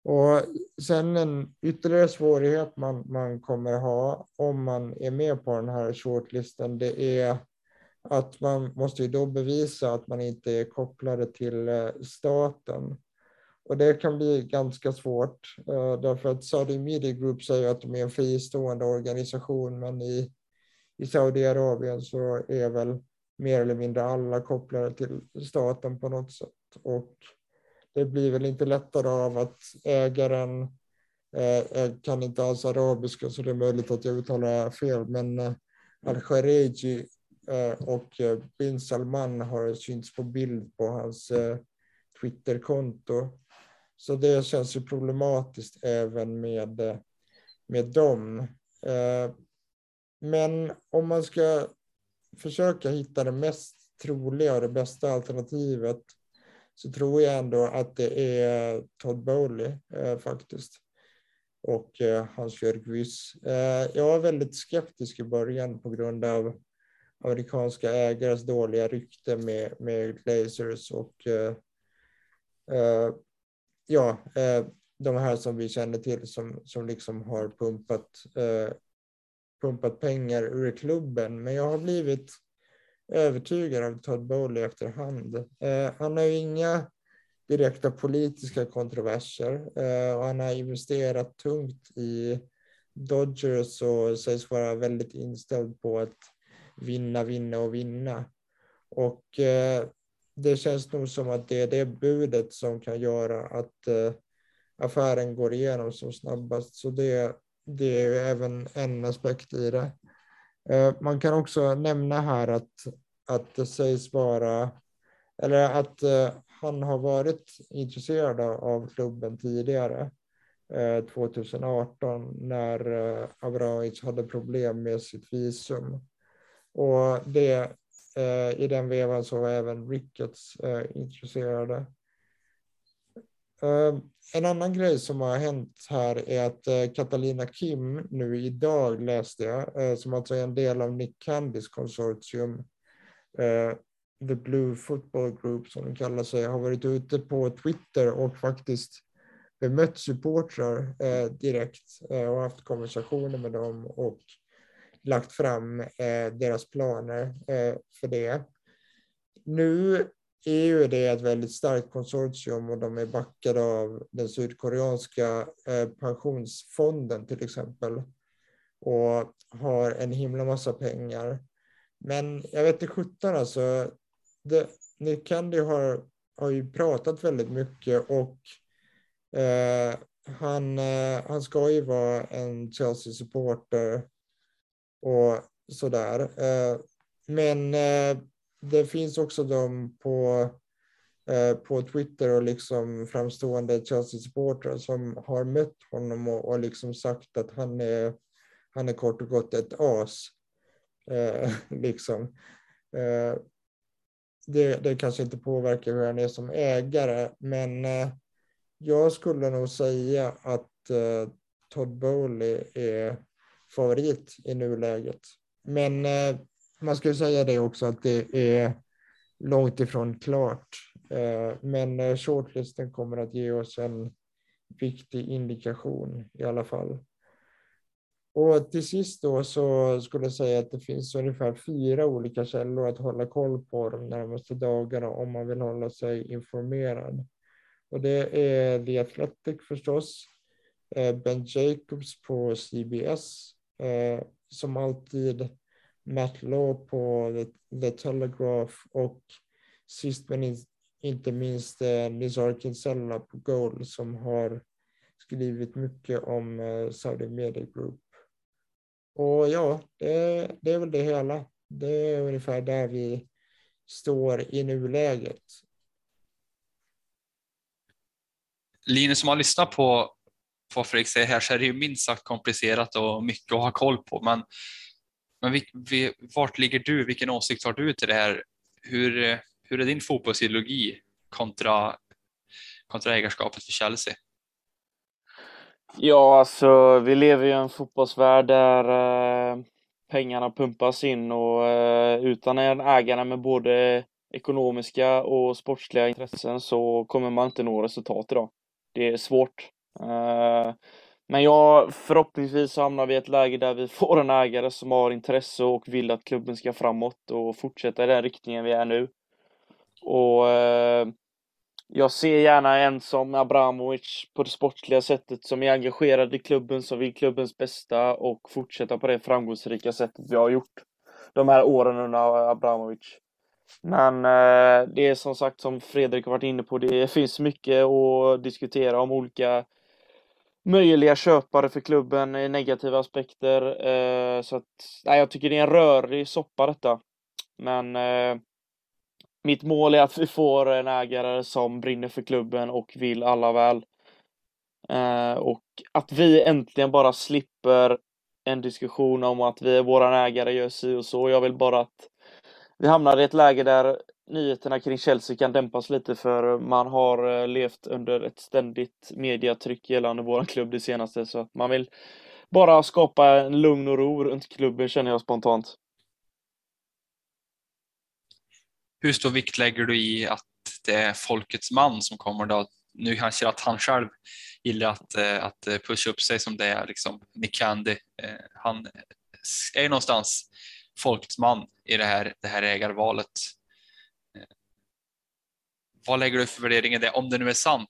[0.04, 0.42] Och
[0.82, 5.92] sen en ytterligare svårighet man, man kommer ha om man är med på den här
[5.92, 7.38] shortlisten, det är
[8.02, 12.96] att man måste ju då bevisa att man inte är kopplade till eh, staten.
[13.64, 17.94] Och det kan bli ganska svårt eh, därför att Saudi Media Group säger att de
[17.94, 20.32] är en fristående organisation men i,
[20.96, 22.98] i Saudiarabien så är väl
[23.38, 26.48] mer eller mindre alla kopplade till staten på något sätt.
[26.82, 27.16] Och
[28.00, 30.62] det blir väl inte lättare av att ägaren
[31.36, 35.38] eh, eh, kan inte alls arabiska så det är möjligt att jag uttalar fel men
[35.38, 35.52] eh,
[36.06, 37.06] Al-Khareji
[37.48, 41.58] eh, och eh, bin Salman har synts på bild på hans eh,
[42.20, 43.28] Twitterkonto.
[43.96, 46.96] Så det känns ju problematiskt även med, eh,
[47.66, 48.40] med dem.
[48.86, 49.34] Eh,
[50.20, 51.66] men om man ska
[52.38, 56.02] försöka hitta det mest troliga och det bästa alternativet
[56.74, 60.72] så tror jag ändå att det är Todd Bowley eh, faktiskt.
[61.62, 63.34] Och eh, Hans-Jörg Wyss.
[63.46, 66.60] Eh, jag var väldigt skeptisk i början på grund av
[67.24, 71.54] amerikanska ägares dåliga rykte med, med Glazers och eh,
[72.72, 73.14] eh,
[73.86, 74.66] ja, eh,
[74.98, 78.74] de här som vi känner till som, som liksom har pumpat, eh,
[79.62, 81.42] pumpat pengar ur klubben.
[81.42, 82.32] Men jag har blivit
[83.12, 85.36] övertygad av Todd Bowley efterhand.
[85.36, 86.86] Eh, han har ju inga
[87.48, 92.40] direkta politiska kontroverser eh, och han har investerat tungt i
[92.94, 96.16] Dodgers och sägs vara väldigt inställd på att
[96.76, 98.24] vinna, vinna och vinna.
[98.88, 99.88] Och eh,
[100.36, 104.12] det känns nog som att det är det budet som kan göra att eh,
[104.78, 106.74] affären går igenom som snabbast.
[106.74, 109.90] Så det, det är även en aspekt i det.
[110.68, 112.70] Eh, man kan också nämna här att,
[113.26, 114.70] att det sägs vara,
[115.42, 120.10] eller att eh, han har varit intresserad av klubben tidigare,
[120.72, 122.80] eh, 2018, när
[123.38, 126.00] Abramovic hade problem med sitt visum.
[126.72, 127.76] Och det,
[128.56, 130.56] i den vevan så var även Ricketts
[130.94, 131.86] intresserade.
[134.32, 139.44] En annan grej som har hänt här är att eh, Catalina Kim nu idag läste
[139.44, 142.58] jag, eh, som alltså är en del av Nick Candys konsortium,
[143.38, 143.76] eh,
[144.28, 148.92] The Blue Football Group som de kallar sig, har varit ute på Twitter och faktiskt
[149.60, 150.94] bemött supportrar
[151.38, 154.18] direkt och haft konversationer med dem och
[155.02, 155.84] lagt fram
[156.32, 157.34] deras planer
[158.00, 158.42] för det.
[159.44, 160.06] Nu
[160.46, 165.88] EU det är ett väldigt starkt konsortium och de är backade av den sydkoreanska eh,
[165.88, 168.02] pensionsfonden till exempel
[168.80, 171.38] och har en himla massa pengar.
[171.98, 173.90] Men jag vet inte sjutton alltså.
[174.44, 176.04] Det, Nick Candy har,
[176.36, 178.38] har ju pratat väldigt mycket och
[179.40, 184.02] eh, han, eh, han ska ju vara en Chelsea-supporter
[185.02, 185.38] och
[185.72, 186.20] sådär.
[186.20, 186.80] Eh,
[187.26, 188.18] men eh,
[188.60, 190.48] det finns också de på,
[191.30, 197.36] eh, på Twitter och liksom framstående Chelsea-supportrar som har mött honom och, och liksom sagt
[197.36, 198.14] att han är,
[198.70, 200.26] han är kort och gott ett as.
[201.10, 202.22] Eh, liksom.
[202.96, 203.40] Eh,
[204.46, 208.08] det, det kanske inte påverkar hur han är som ägare, men eh,
[208.78, 211.32] jag skulle nog säga att eh,
[211.68, 213.16] Todd Bowley är
[213.76, 215.20] favorit i nuläget.
[215.64, 216.36] Men eh,
[216.80, 218.72] man ska säga det också att det är
[219.38, 220.68] långt ifrån klart.
[221.10, 224.14] Eh, men eh, shortlisten kommer att ge oss en
[224.80, 226.98] viktig indikation i alla fall.
[228.34, 232.88] Och till sist då så skulle jag säga att det finns ungefär fyra olika källor
[232.88, 237.26] att hålla koll på de närmaste dagarna om man vill hålla sig informerad.
[237.90, 240.24] Och det är The Athletic förstås,
[240.96, 243.50] eh, Ben Jacobs på CBS,
[244.48, 245.48] som alltid
[246.10, 249.22] Matt Law på The, The Telegraph och
[249.86, 250.56] sist men
[251.02, 254.62] inte minst eh, Nizar Kinsella på Goal som har
[255.18, 258.00] skrivit mycket om eh, Saudi Media Group.
[259.14, 261.44] Och ja, det, det är väl det hela.
[261.68, 263.28] Det är ungefär där vi
[263.86, 265.42] står i nuläget.
[268.86, 270.14] Linus, som har lyssnat på
[270.74, 273.72] vad Fredrik säger här så är det ju minst sagt komplicerat och mycket att ha
[273.72, 274.22] koll på.
[274.22, 274.42] Men
[275.40, 277.04] men vi, vi, vart ligger du?
[277.04, 278.42] Vilken åsikt har du till det här?
[278.82, 281.96] Hur, hur är din fotbollsideologi kontra,
[282.86, 284.14] kontra ägarskapet för Chelsea?
[285.96, 289.58] Ja, alltså vi lever i en fotbollsvärld där eh,
[290.10, 297.04] pengarna pumpas in och eh, utan en ägare med både ekonomiska och sportsliga intressen så
[297.04, 298.50] kommer man inte nå resultat idag.
[298.92, 299.70] Det är svårt.
[300.00, 300.74] Eh,
[301.30, 305.10] men ja, förhoppningsvis hamnar vi i ett läge där vi får en ägare som har
[305.10, 309.08] intresse och vill att klubben ska framåt och fortsätta i den riktningen vi är nu.
[310.02, 311.08] Och eh,
[311.86, 316.82] jag ser gärna en som Abramovic på det sportsliga sättet som är engagerad i klubben,
[316.82, 320.84] som vill klubbens bästa och fortsätta på det framgångsrika sättet vi har gjort
[321.32, 323.18] de här åren under Abramovic.
[323.82, 327.84] Men eh, det är som sagt som Fredrik har varit inne på, det finns mycket
[327.84, 329.64] att diskutera om olika
[330.64, 333.86] möjliga köpare för klubben, negativa aspekter.
[333.86, 334.64] Eh, så att,
[335.04, 337.00] nej, jag tycker det är en rörig soppa detta.
[337.58, 338.36] Men eh,
[339.44, 343.52] mitt mål är att vi får en ägare som brinner för klubben och vill alla
[343.52, 343.84] väl.
[344.88, 347.98] Eh, och att vi äntligen bara slipper
[348.44, 351.30] en diskussion om att vi, våran ägare gör si och så.
[351.30, 352.08] Jag vill bara att
[352.78, 357.40] vi hamnar i ett läge där nyheterna kring Chelsea kan dämpas lite för man har
[357.40, 361.90] eh, levt under ett ständigt mediatryck gällande vår klubb det senaste så att man vill
[362.50, 365.74] bara skapa en lugn och ro runt klubben känner jag spontant.
[369.00, 370.44] Hur stor vikt lägger du i att
[370.86, 372.66] det är folkets man som kommer då?
[372.94, 374.08] Nu kanske att han själv
[374.62, 377.96] gillar att, eh, att eh, pusha upp sig som det är liksom Nick Candy.
[378.54, 378.86] Han
[379.74, 380.50] är någonstans
[380.98, 383.30] folkets man i det här, det här ägarvalet.
[386.06, 387.88] Vad lägger du för värdering i det, om det nu är sant,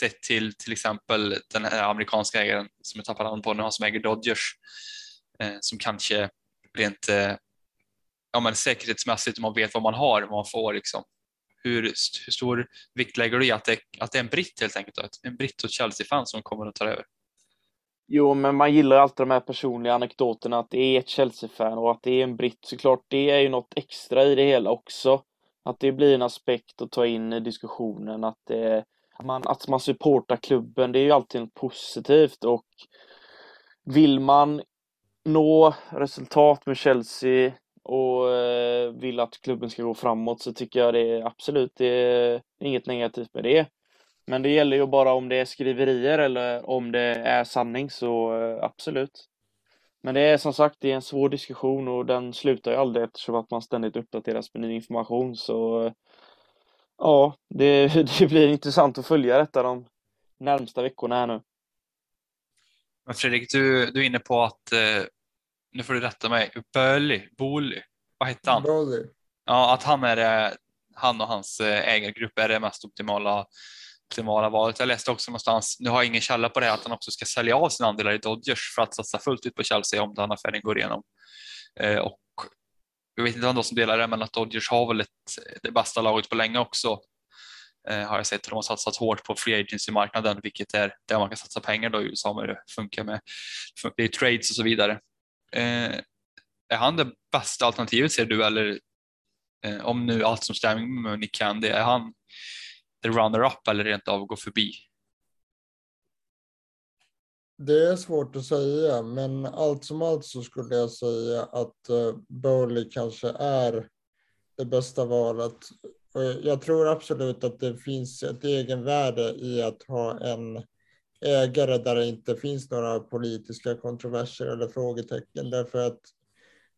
[0.00, 3.86] sett till till exempel den här amerikanska ägaren som jag tappar namnet på nu, som
[3.86, 4.54] äger Dodgers,
[5.38, 6.30] eh, som kanske
[6.78, 7.36] rent eh,
[8.32, 11.02] ja, men säkerhetsmässigt, man vet vad man har, vad man får liksom.
[11.62, 14.76] Hur, hur stor vikt lägger du i att det, att det är en britt helt
[14.76, 17.04] enkelt, en britt och Chelsea-fan som kommer att ta över?
[18.08, 21.90] Jo, men man gillar alltid de här personliga anekdoterna att det är ett Chelsea-fan och
[21.90, 22.58] att det är en britt.
[22.62, 25.22] Såklart, det är ju något extra i det hela också.
[25.66, 28.84] Att det blir en aspekt att ta in i diskussionen, att, det,
[29.22, 32.64] man, att man supportar klubben, det är ju alltid något positivt och
[33.84, 34.62] vill man
[35.24, 37.52] nå resultat med Chelsea
[37.82, 41.86] och eh, vill att klubben ska gå framåt så tycker jag det är absolut det
[41.86, 43.66] är inget negativt med det.
[44.26, 48.40] Men det gäller ju bara om det är skriverier eller om det är sanning så
[48.40, 49.28] eh, absolut.
[50.06, 53.04] Men det är som sagt, det är en svår diskussion och den slutar ju aldrig
[53.04, 55.92] eftersom att man ständigt uppdateras med ny information så
[56.98, 57.88] ja, det,
[58.18, 59.86] det blir intressant att följa detta de
[60.40, 61.40] närmsta veckorna här nu.
[63.06, 65.04] Men Fredrik, du, du är inne på att, eh,
[65.72, 67.82] nu får du rätta mig, Böli, Boli,
[68.18, 68.62] vad hette han?
[68.62, 69.04] Bowley.
[69.44, 70.56] Ja, att han är
[70.94, 73.46] han och hans ägargrupp är det mest optimala
[74.06, 74.78] optimala valet.
[74.78, 77.24] Jag läste också någonstans, nu har jag ingen källa på det, att han också ska
[77.24, 80.32] sälja av sina andelar i Dodgers för att satsa fullt ut på Chelsea om den
[80.32, 81.02] affären går igenom.
[81.80, 82.20] Eh, och
[83.14, 85.08] jag vet inte vem som delar det, men att Dodgers har väl ett,
[85.62, 86.98] det bästa laget på länge också.
[87.88, 88.42] Eh, har jag sett.
[88.42, 92.02] De har satsat hårt på free agency-marknaden, vilket är där man kan satsa pengar då
[92.02, 93.20] i USA det funkar med
[93.96, 94.92] det är trades och så vidare.
[95.52, 96.00] Eh,
[96.68, 98.80] är han det bästa alternativet ser du eller
[99.64, 102.12] eh, om nu allt som stämmer med Nick Candy, är han
[103.06, 104.72] the runner-up eller rent av gå förbi?
[107.58, 112.16] Det är svårt att säga, men allt som allt så skulle jag säga att uh,
[112.28, 113.88] Bowley kanske är
[114.56, 115.56] det bästa valet.
[116.14, 120.62] Och jag tror absolut att det finns ett egenvärde i att ha en
[121.20, 125.50] ägare där det inte finns några politiska kontroverser eller frågetecken.
[125.50, 126.00] Därför att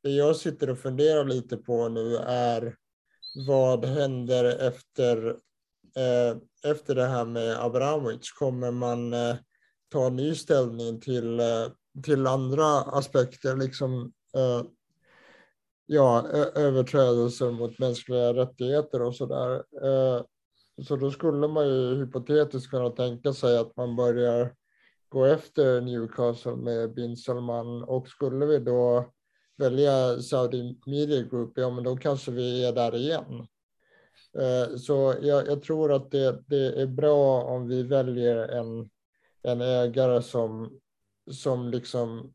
[0.03, 2.77] det jag sitter och funderar lite på nu är
[3.47, 5.37] vad händer efter
[5.99, 6.37] Eh,
[6.71, 9.37] efter det här med Abramovic, kommer man eh,
[9.93, 11.67] ta ny ställning till, eh,
[12.05, 14.63] till andra aspekter, liksom eh,
[15.87, 19.55] ja, överträdelser mot mänskliga rättigheter och så där.
[19.57, 20.23] Eh,
[20.87, 24.55] så då skulle man ju hypotetiskt kunna tänka sig att man börjar
[25.09, 29.11] gå efter Newcastle med bin Salman och skulle vi då
[29.57, 33.47] välja Saudi Media Group, ja men då kanske vi är där igen.
[34.35, 38.91] Eh, så jag, jag, tror att det, det, är bra om vi väljer en,
[39.43, 40.81] en ägare som,
[41.31, 42.35] som liksom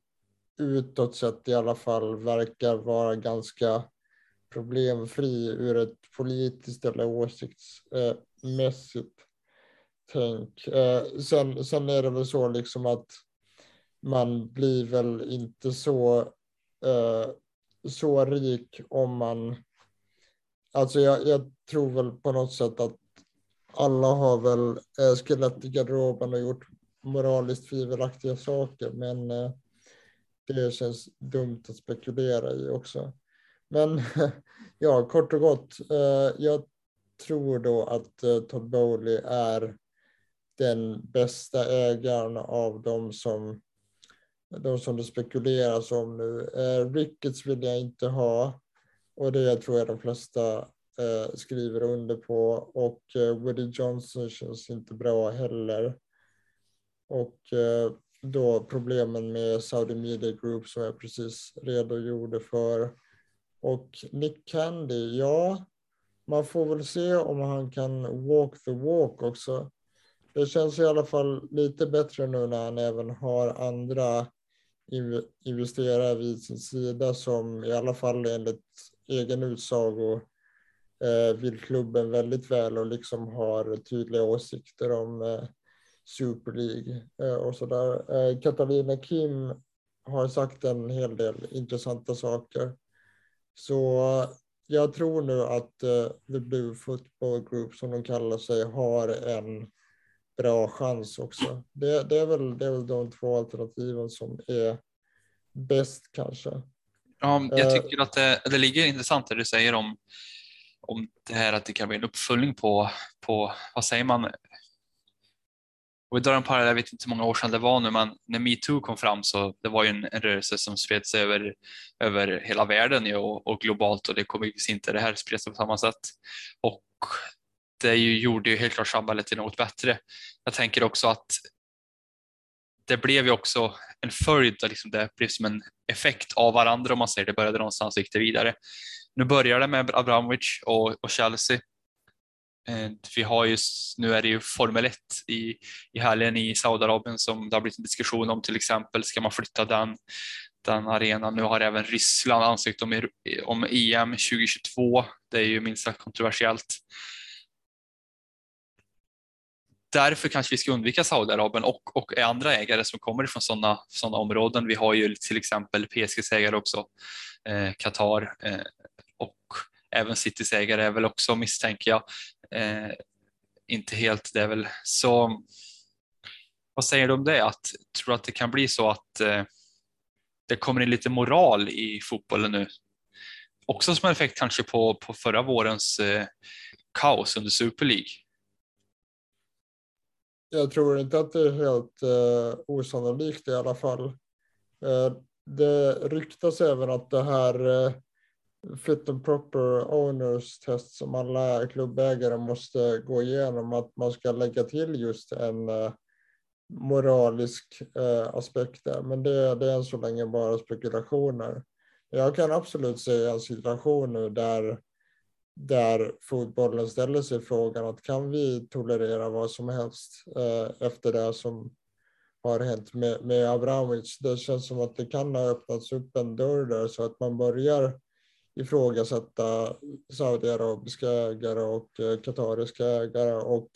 [0.59, 3.83] utåt sett i alla fall verkar vara ganska
[4.49, 9.25] problemfri ur ett politiskt eller åsiktsmässigt eh,
[10.11, 10.67] tänk.
[10.67, 13.07] Eh, sen, sen är det väl så liksom att
[14.01, 16.33] man blir väl inte så,
[17.87, 19.55] så rik om man
[20.75, 22.95] Alltså jag, jag, tror väl på något sätt att
[23.73, 26.67] alla har väl eh, skelett i garderoben och gjort
[27.03, 29.51] moraliskt tvivelaktiga saker, men eh,
[30.47, 33.13] det känns dumt att spekulera i också.
[33.67, 34.01] Men
[34.77, 36.65] ja, kort och gott, eh, jag
[37.27, 39.77] tror då att eh, Todd Bowley är
[40.57, 43.61] den bästa ägaren av de som,
[44.49, 46.49] de som det spekuleras om nu.
[46.55, 48.61] Eh, Ricketts vill jag inte ha
[49.15, 50.67] och det tror jag de flesta
[50.99, 55.97] eh, skriver under på och eh, Woody Johnson känns inte bra heller.
[57.09, 57.91] Och eh,
[58.21, 62.93] då problemen med Saudi Media Group som jag precis redogjorde för.
[63.61, 65.65] Och Nick Candy, ja,
[66.27, 69.71] man får väl se om han kan walk the walk också.
[70.33, 74.27] Det känns i alla fall lite bättre nu när han även har andra
[75.45, 78.61] investerare vid sin sida som i alla fall enligt
[79.07, 80.21] egen utsago
[81.37, 85.43] vill klubben väldigt väl och liksom har tydliga åsikter om eh,
[86.05, 88.15] Super League eh, och sådär.
[88.15, 89.53] Eh, Katarina Kim
[90.05, 92.75] har sagt en hel del intressanta saker.
[93.53, 94.01] Så
[94.67, 95.79] jag tror nu att
[96.33, 99.67] The Blue Football Group, som de kallar sig, har en
[100.37, 101.63] bra chans också.
[101.71, 104.77] Det, det, är, väl, det är väl de två alternativen som är
[105.53, 106.61] bäst kanske.
[107.19, 107.73] Ja, jag eh.
[107.73, 109.97] tycker att det, det ligger intressant det du säger om,
[110.87, 112.89] om det här att det kan bli en uppföljning på,
[113.25, 114.25] på vad säger man,
[116.13, 117.91] och vi drar en parallell, jag vet inte hur många år sedan det var nu,
[117.91, 121.21] men när metoo kom fram så det var ju en, en rörelse som spred sig
[121.21, 121.53] över,
[121.99, 125.45] över hela världen ju, och, och, globalt och det kommer ju inte det här spreds
[125.45, 125.99] på samma sätt.
[126.61, 126.83] Och
[127.81, 129.99] det ju, gjorde ju helt klart samhället till något bättre.
[130.43, 131.25] Jag tänker också att
[132.85, 135.61] det blev ju också en följd, liksom det blev som en
[135.91, 138.53] effekt av varandra om man säger det började någonstans och gick det vidare.
[139.15, 141.59] Nu börjar det med Abramovic och, och Chelsea
[142.67, 143.57] eh, vi har ju,
[143.97, 144.97] nu är det ju Formel 1
[145.27, 145.55] i,
[145.93, 149.03] i helgen i Saudiarabien som det har blivit en diskussion om till exempel.
[149.03, 149.97] Ska man flytta den,
[150.65, 151.35] den arenan?
[151.35, 153.01] Nu har även Ryssland ansökt om,
[153.45, 155.05] om EM 2022.
[155.31, 156.65] Det är ju minst sagt kontroversiellt.
[159.93, 164.17] Därför kanske vi ska undvika Saudiarabien och, och andra ägare som kommer från sådana såna
[164.17, 164.67] områden.
[164.67, 166.85] Vi har ju till exempel PSGs ägare också,
[167.49, 168.61] eh, Qatar eh,
[169.23, 169.37] och
[169.91, 172.03] även Citys ägare är väl också misstänker jag
[172.51, 172.91] eh,
[173.67, 174.31] inte helt.
[174.33, 175.43] Det är väl så.
[176.73, 177.45] Vad säger du om det?
[177.45, 177.71] Att,
[178.03, 179.43] tror att det kan bli så att eh,
[180.47, 182.67] det kommer in lite moral i fotbollen nu?
[183.65, 186.25] Också som en effekt kanske på, på förra vårens eh,
[186.99, 188.07] kaos under Super League.
[190.49, 194.05] Jag tror inte att det är helt eh, osannolikt i alla fall.
[194.85, 197.93] Eh, det ryktas även att det här eh,
[198.77, 204.63] fit and proper owners test som alla klubbägare måste gå igenom, att man ska lägga
[204.63, 205.93] till just en eh,
[206.69, 209.01] moralisk eh, aspekt där.
[209.01, 211.63] Men det, det är än så länge bara spekulationer.
[212.09, 214.79] Jag kan absolut se en situation nu där,
[215.55, 221.33] där fotbollen ställer sig frågan att kan vi tolerera vad som helst eh, efter det
[221.33, 221.75] som
[222.43, 224.17] har hänt med, med Abramovic.
[224.19, 227.37] Det känns som att det kan ha öppnats upp en dörr där så att man
[227.37, 227.99] börjar
[228.55, 229.75] ifrågasätta
[230.13, 233.69] saudiarabiska ägare och eh, katariska ägare och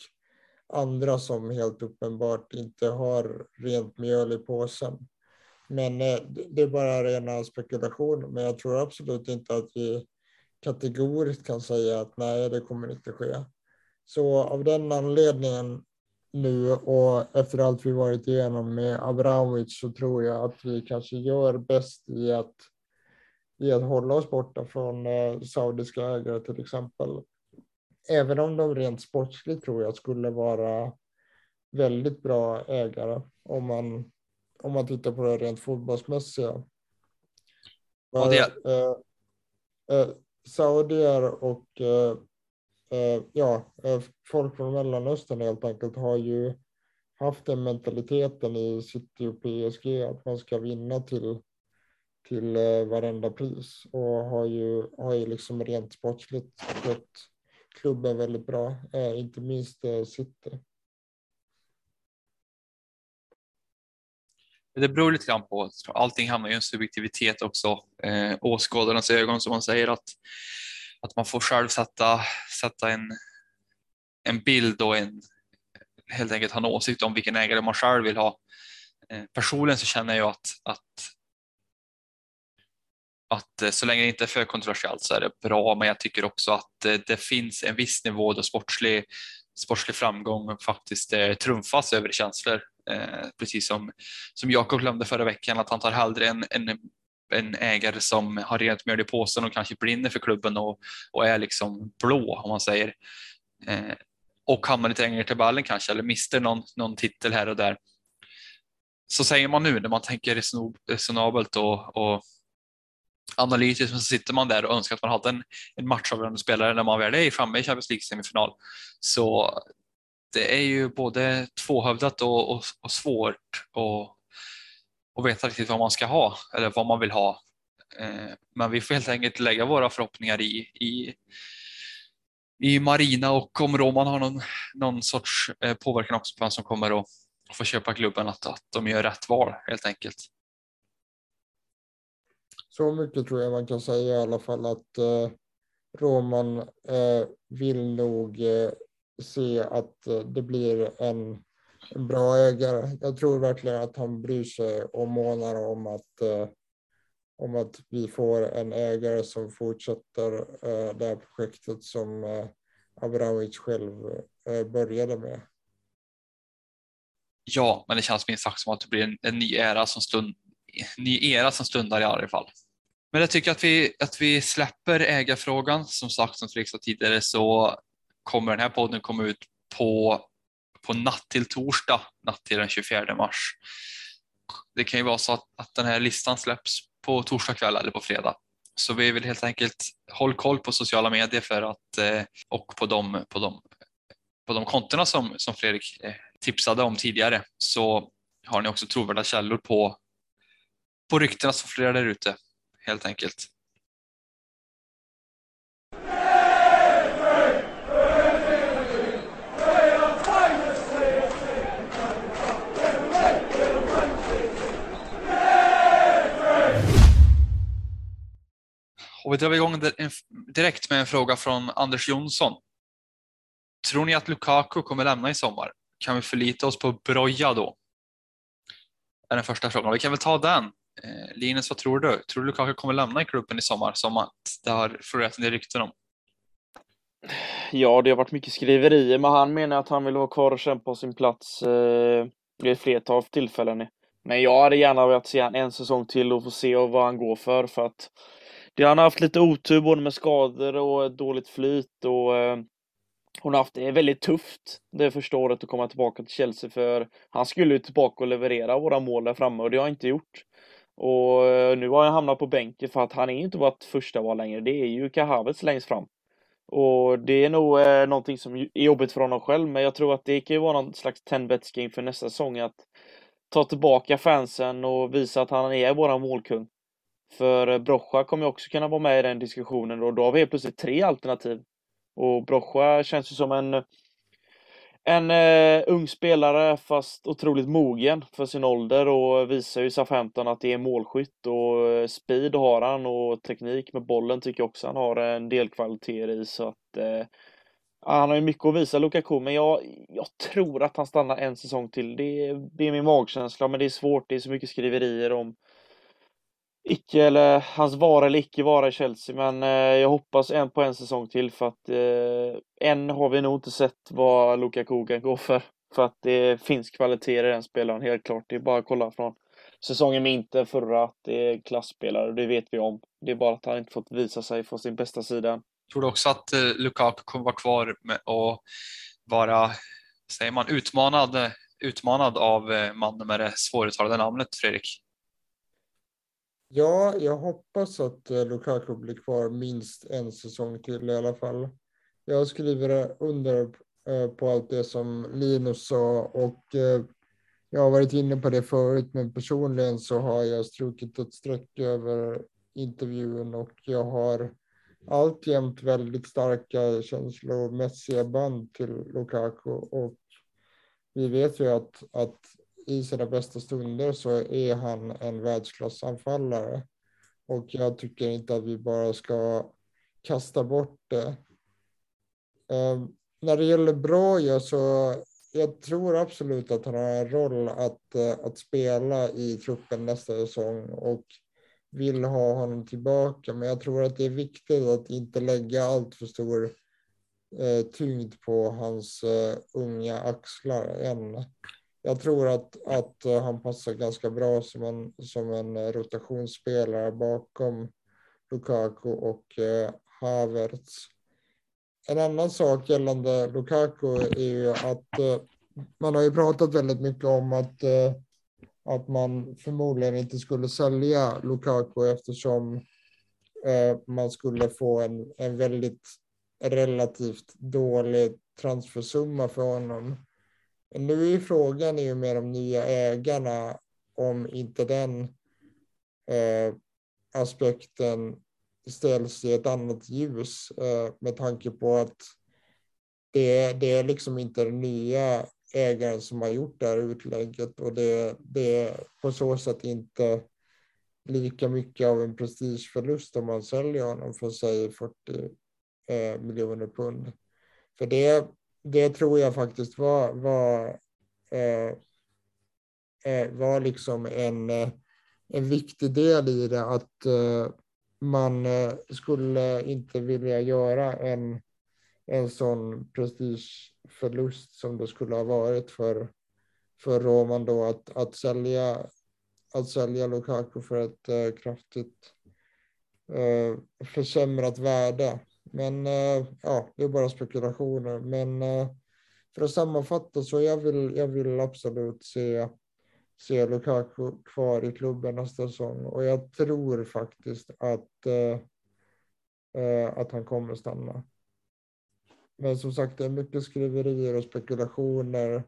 [0.72, 4.98] andra som helt uppenbart inte har rent mjöl i påsen.
[5.68, 6.18] Men eh,
[6.48, 8.28] det är bara rena spekulationer.
[8.28, 10.06] Men jag tror absolut inte att vi
[10.60, 13.34] kategoriskt kan säga att nej, det kommer inte ske.
[14.04, 15.82] Så av den anledningen
[16.32, 21.16] nu och efter allt vi varit igenom med Abramovic så tror jag att vi kanske
[21.16, 22.54] gör bäst i att
[23.58, 27.22] i att hålla oss borta från eh, saudiska ägare till exempel.
[28.10, 30.92] Även om de rent sportsligt tror jag skulle vara
[31.70, 34.12] väldigt bra ägare om man,
[34.62, 36.50] om man tittar på det rent fotbollsmässiga.
[38.10, 38.52] Och det...
[38.64, 38.96] eh,
[39.98, 40.08] eh,
[40.48, 42.16] saudier och eh,
[42.90, 46.54] eh ja, eh, folk från Mellanöstern helt enkelt har ju
[47.18, 51.42] haft den mentaliteten i City och PSG att man ska vinna till
[52.28, 57.10] till eh, varenda pris och har ju, har ju liksom rent sportsligt skött
[57.80, 60.60] klubben väldigt bra, eh, inte minst eh, City.
[64.74, 69.40] Det beror lite grann på, allting hamnar ju i en subjektivitet också, eh, åskådarnas ögon
[69.40, 70.08] som man säger att,
[71.00, 72.20] att man får själv sätta,
[72.60, 73.10] sätta en,
[74.22, 75.22] en bild och en,
[76.12, 78.38] helt enkelt ha en åsikt om vilken ägare man själv vill ha.
[79.08, 81.17] Eh, personligen så känner jag att, att
[83.28, 86.00] att eh, så länge det inte är för kontroversiellt så är det bra, men jag
[86.00, 89.04] tycker också att eh, det finns en viss nivå då sportslig,
[89.58, 92.60] sportslig framgång faktiskt eh, trumfas över känslor.
[93.38, 93.90] precis som,
[94.34, 96.78] som Jakob glömde förra veckan, att han tar hellre en, en,
[97.34, 100.78] en ägare som har rent mjöl i påsen och kanske brinner för klubben och,
[101.12, 102.94] och är liksom blå om man säger.
[104.46, 107.76] och hamnar lite längre till ballen kanske eller mister någon, någon titel här och där.
[109.06, 110.42] Så säger man nu när man tänker
[110.88, 112.22] resonabelt och, och
[113.36, 115.42] analytiskt, men så sitter man där och önskar att man hade en,
[115.76, 118.50] en matchavgörande spelare när man väl är framme i Champions League semifinal.
[119.00, 119.50] Så
[120.32, 124.16] det är ju både tvåhövdat och, och, och svårt att,
[125.14, 127.40] och veta riktigt vad man ska ha eller vad man vill ha.
[128.00, 131.14] Eh, men vi får helt enkelt lägga våra förhoppningar i, i,
[132.62, 134.40] i Marina och om Roman har någon,
[134.74, 137.06] någon sorts eh, påverkan också på vem som kommer att
[137.52, 140.16] få köpa klubben, att, att de gör rätt val helt enkelt.
[142.78, 145.30] Så mycket tror jag man kan säga i alla fall att eh,
[145.98, 146.58] Roman
[146.88, 148.70] eh, vill nog eh,
[149.22, 151.44] se att eh, det blir en,
[151.90, 152.98] en, bra ägare.
[153.00, 156.48] Jag tror verkligen att han bryr sig och månar om att, eh,
[157.38, 162.46] om att vi får en ägare som fortsätter eh, det här projektet som eh,
[163.00, 164.06] Abramovic själv
[164.48, 165.40] eh, började med.
[167.44, 170.02] Ja, men det känns minst sagt som att det blir en, en ny era som
[170.02, 170.34] stund,
[170.98, 172.46] ny era som stundar i alla fall.
[173.12, 175.86] Men jag tycker att vi, att vi släpper ägarfrågan.
[175.86, 177.76] Som sagt, som Fredrik sa tidigare, så
[178.22, 179.38] kommer den här podden komma ut
[179.76, 180.20] på,
[180.86, 183.36] på natt till torsdag, natt till den 24 mars.
[184.74, 187.90] Det kan ju vara så att, att den här listan släpps på torsdag kväll eller
[187.90, 188.36] på fredag.
[188.74, 192.86] Så vi vill helt enkelt hålla koll på sociala medier för att, eh, och på
[192.86, 193.60] de, på de,
[194.46, 198.10] på de kontona som, som Fredrik eh, tipsade om tidigare så
[198.46, 199.96] har ni också trovärdiga källor på,
[201.10, 202.36] på ryktena som florerar där ute
[202.88, 203.46] helt enkelt.
[219.24, 219.80] Och vi drar igång
[220.54, 222.52] direkt med en fråga från Anders Jonsson.
[223.90, 225.72] Tror ni att Lukaku kommer lämna i sommar?
[225.98, 227.76] Kan vi förlita oss på Broja då?
[229.30, 229.92] är den första frågan.
[229.92, 230.72] Vi kan väl ta den.
[231.04, 232.18] Eh, Linus, vad tror du?
[232.18, 234.32] Tror du Lukaku kommer lämna i klubben i sommar som att
[234.64, 235.90] det har florerat en del rykten om?
[237.72, 240.58] Ja, det har varit mycket skriverier, men han menar att han vill vara kvar och
[240.58, 242.26] kämpa på sin plats eh,
[242.62, 243.86] vid ett flertal tillfällen.
[244.24, 247.16] Men jag hade gärna velat se han en säsong till och få se vad han
[247.16, 248.10] går för, för att
[248.74, 252.58] det, han har haft lite otur både med skador och dåligt flyt och eh,
[253.40, 257.08] hon har haft det väldigt tufft det första året att komma tillbaka till Chelsea för
[257.30, 260.08] han skulle ju tillbaka och leverera våra mål där framme och det har han inte
[260.08, 260.44] gjort.
[261.00, 264.20] Och eh, nu har han hamnat på bänken för att han är inte vårt första
[264.20, 264.60] val längre.
[264.60, 266.06] Det är ju Kahavets längst fram.
[266.66, 270.14] Och det är nog eh, någonting som är jobbigt för honom själv, men jag tror
[270.14, 272.74] att det kan ju vara någon slags 10 inför nästa säsong att
[273.48, 276.68] ta tillbaka fansen och visa att han är våran målkung.
[277.32, 280.32] För eh, Brocha kommer ju också kunna vara med i den diskussionen och då har
[280.32, 281.62] vi helt plötsligt tre alternativ.
[282.16, 283.74] Och Brocha känns ju som en
[285.08, 290.60] en eh, ung spelare fast otroligt mogen för sin ålder och visar ju Southampton att
[290.60, 294.86] det är målskytt och eh, speed har han och teknik med bollen tycker jag också
[294.86, 297.26] han har en del kvaliteter i så att eh,
[298.06, 301.56] han har ju mycket att visa Lukaku men jag, jag tror att han stannar en
[301.56, 302.16] säsong till.
[302.16, 305.54] Det, det är min magkänsla men det är svårt, det är så mycket skriverier om
[306.90, 309.36] icke eller hans vara eller icke vara i Chelsea.
[309.36, 309.68] Men eh,
[310.00, 313.70] jag hoppas en på en säsong till för att eh, än har vi nog inte
[313.70, 315.62] sett vad Lukaku kan gå för.
[315.94, 318.44] För att det finns kvaliteter i den spelaren helt klart.
[318.46, 319.34] Det är bara att kolla från
[319.86, 322.32] säsongen med Inter förra att det är klassspelare.
[322.32, 323.00] Det vet vi om.
[323.26, 325.62] Det är bara att han inte fått visa sig från sin bästa sida.
[325.92, 328.62] Tror du också att eh, Lukaku kommer vara kvar med och
[329.24, 329.70] vara,
[330.38, 331.50] säger man, utmanad,
[331.84, 335.02] utmanad av eh, mannen med det svåruttalade namnet Fredrik?
[336.70, 341.68] Ja, jag hoppas att eh, Lukaku blir kvar minst en säsong till i alla fall.
[342.24, 343.60] Jag skriver under
[344.08, 347.04] eh, på allt det som Linus sa och eh,
[347.70, 351.78] jag har varit inne på det förut, men personligen så har jag strukit ett streck
[351.78, 352.42] över
[352.74, 354.54] intervjun och jag har
[355.06, 360.18] alltjämt väldigt starka känslomässiga band till Lukaku och
[361.14, 362.40] vi vet ju att, att
[362.88, 366.82] i sina bästa stunder så är han en världsklassanfallare.
[367.46, 369.70] Och jag tycker inte att vi bara ska
[370.22, 371.36] kasta bort det.
[372.70, 373.04] Eh,
[373.40, 375.14] när det gäller Broja så
[375.52, 380.32] jag tror absolut att han har en roll att, eh, att spela i truppen nästa
[380.32, 381.24] säsong och
[381.90, 383.54] vill ha honom tillbaka.
[383.54, 386.64] Men jag tror att det är viktigt att inte lägga allt för stor
[387.58, 391.44] eh, tyngd på hans eh, unga axlar än
[392.02, 397.12] jag tror att, att eh, han passar ganska bra som en, som en eh, rotationsspelare
[397.12, 397.88] bakom
[398.50, 399.90] Lukaku och eh,
[400.20, 401.06] Havertz.
[402.08, 405.40] en annan sak gällande Lukaku är ju att eh,
[406.00, 408.12] man har ju pratat väldigt mycket om att, eh,
[408.84, 412.74] att man förmodligen inte skulle sälja Lukaku eftersom
[413.66, 416.08] eh, man skulle få en, en väldigt
[416.64, 420.16] relativt dålig transfersumma för honom.
[420.94, 423.78] Nu är frågan ju med de nya ägarna
[424.14, 425.20] om inte den
[426.30, 426.74] eh,
[427.34, 428.36] aspekten
[428.90, 432.16] ställs i ett annat ljus eh, med tanke på att
[433.30, 437.94] det, det är liksom inte den nya ägaren som har gjort det här utlägget och
[437.94, 440.42] det, det är på så sätt inte
[441.24, 445.14] lika mycket av en prestigeförlust om man säljer honom för säg 40
[446.06, 447.32] eh, miljoner pund.
[447.98, 448.48] För det,
[448.82, 450.88] det tror jag faktiskt var, var,
[451.50, 451.96] eh,
[453.24, 454.88] eh var liksom en, eh,
[455.48, 457.68] en viktig del i det att eh,
[458.20, 461.60] man eh, skulle inte vilja göra en,
[462.26, 466.28] en sån prestigeförlust som det skulle ha varit för,
[467.00, 469.06] för Roman då att, att, sälja,
[469.74, 472.34] att sälja Lukaku för ett eh, kraftigt
[473.32, 473.76] eh,
[474.06, 475.40] försämrat värde.
[475.72, 478.20] Men eh, ja, det är bara spekulationer.
[478.20, 478.88] Men eh,
[479.54, 482.68] för att sammanfatta så jag vill jag vill absolut se
[483.40, 490.44] se Lukaku kvar i klubben nästa säsong och jag tror faktiskt att, eh, att han
[490.44, 491.24] kommer stanna.
[492.56, 495.64] Men som sagt, det är mycket skriverier och spekulationer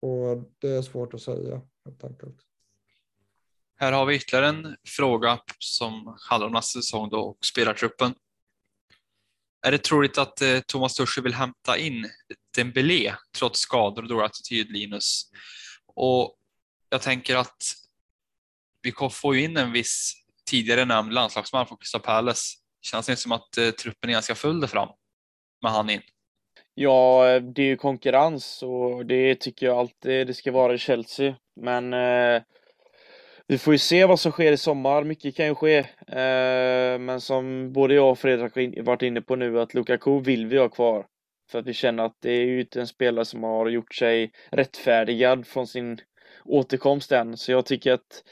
[0.00, 2.36] och det är svårt att säga helt enkelt.
[3.76, 8.14] Här har vi ytterligare en fråga som handlar om nästa säsong då och spelartruppen.
[9.62, 12.06] Är det troligt att eh, Thomas Tursche vill hämta in
[12.56, 15.30] Dembélé trots skador och dålig attityd, Linus?
[15.94, 16.36] Och
[16.88, 17.62] jag tänker att
[18.82, 20.14] vi får ju in en viss
[20.50, 22.56] tidigare nämnd landslagsman från Crystal Palace.
[22.82, 24.88] Känns det inte som att eh, truppen är ganska full där fram
[25.62, 26.02] med han in?
[26.74, 31.36] Ja, det är ju konkurrens och det tycker jag alltid det ska vara i Chelsea.
[31.60, 32.42] Men eh,
[33.50, 35.04] vi får ju se vad som sker i sommar.
[35.04, 35.78] Mycket kan ju ske.
[36.06, 40.46] Eh, men som både jag och Fredrik har varit inne på nu att Lukaku vill
[40.46, 41.06] vi ha kvar.
[41.50, 44.32] För att vi känner att det är ju inte en spelare som har gjort sig
[44.50, 46.00] rättfärdigad från sin
[46.44, 47.36] återkomst än.
[47.36, 48.24] Så jag tycker att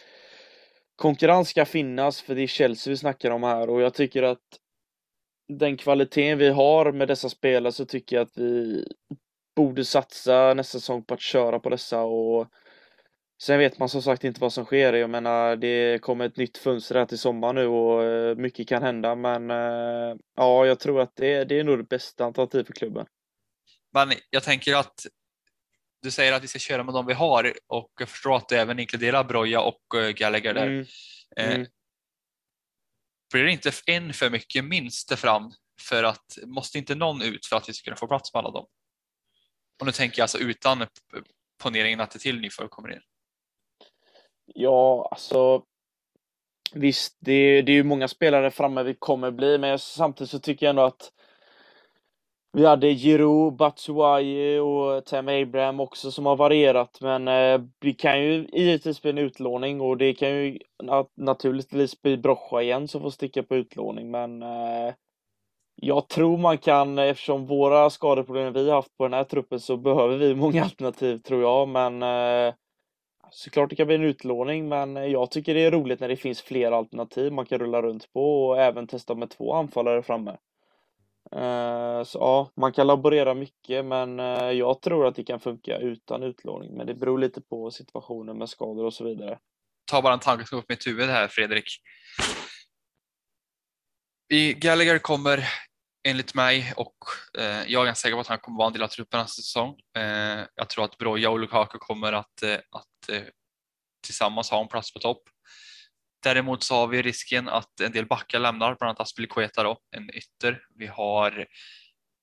[0.97, 4.59] konkurrens ska finnas för det är Chelsea vi snackar om här och jag tycker att
[5.49, 8.85] den kvaliteten vi har med dessa spelare så tycker jag att vi
[9.57, 12.47] borde satsa nästa säsong på att köra på dessa och
[13.43, 14.93] sen vet man som sagt inte vad som sker.
[14.93, 18.83] Jag menar, det kommer ett nytt fönster här till sommar nu och eh, mycket kan
[18.83, 22.75] hända men eh, ja, jag tror att det, det är nog det bästa alternativet för
[22.75, 23.07] klubben.
[23.93, 25.07] Men jag tänker att
[26.03, 28.57] du säger att vi ska köra med de vi har och jag förstår att du
[28.57, 30.67] även inkluderar Broja och eh, Gallagher där.
[30.67, 30.87] Mm.
[31.37, 31.67] Mm.
[33.33, 37.57] Blir det inte en för mycket minst fram för att måste inte någon ut för
[37.57, 38.67] att vi ska kunna få plats med alla dem?
[39.81, 40.87] Och nu tänker jag alltså utan
[41.63, 43.01] poneringen att det till nyförvärv kommer in.
[44.55, 45.63] Ja, alltså
[46.73, 50.67] visst, det, det är ju många spelare framme vi kommer bli, men samtidigt så tycker
[50.67, 51.13] jag ändå att
[52.53, 58.23] vi hade Giroud, Batshuayi och Tam Abraham också som har varierat men eh, det kan
[58.23, 63.01] ju givetvis bli en utlåning och det kan ju nat naturligtvis bli Brocha igen som
[63.03, 64.95] får sticka på utlåning men eh,
[65.77, 69.77] jag tror man kan, eftersom våra skadeproblem vi har haft på den här truppen så
[69.77, 72.55] behöver vi många alternativ tror jag men eh,
[73.31, 76.43] såklart det kan bli en utlåning men jag tycker det är roligt när det finns
[76.43, 80.37] fler alternativ man kan rulla runt på och även testa med två anfallare framme.
[81.33, 85.79] Eh, så ja, man kan laborera mycket men eh, jag tror att det kan funka
[85.79, 86.77] utan utlåning.
[86.77, 89.39] Men det beror lite på situationen med skador och så vidare.
[89.91, 91.65] Ta bara en tanke som upp mitt huvud här Fredrik.
[94.31, 95.49] I Gallagher kommer
[96.11, 96.97] enligt mig och
[97.39, 99.43] eh, jag är ganska säker på att han kommer vara en del av truppen nästa
[99.43, 99.81] säsong.
[99.97, 103.23] Eh, jag tror att Broja och Lukaku kommer att, eh, att eh,
[104.07, 105.23] tillsammans ha en plats på topp.
[106.23, 110.15] Däremot så har vi risken att en del backar lämnar, bland annat Aspilicueta då, en
[110.15, 110.63] ytter.
[110.75, 111.31] Vi har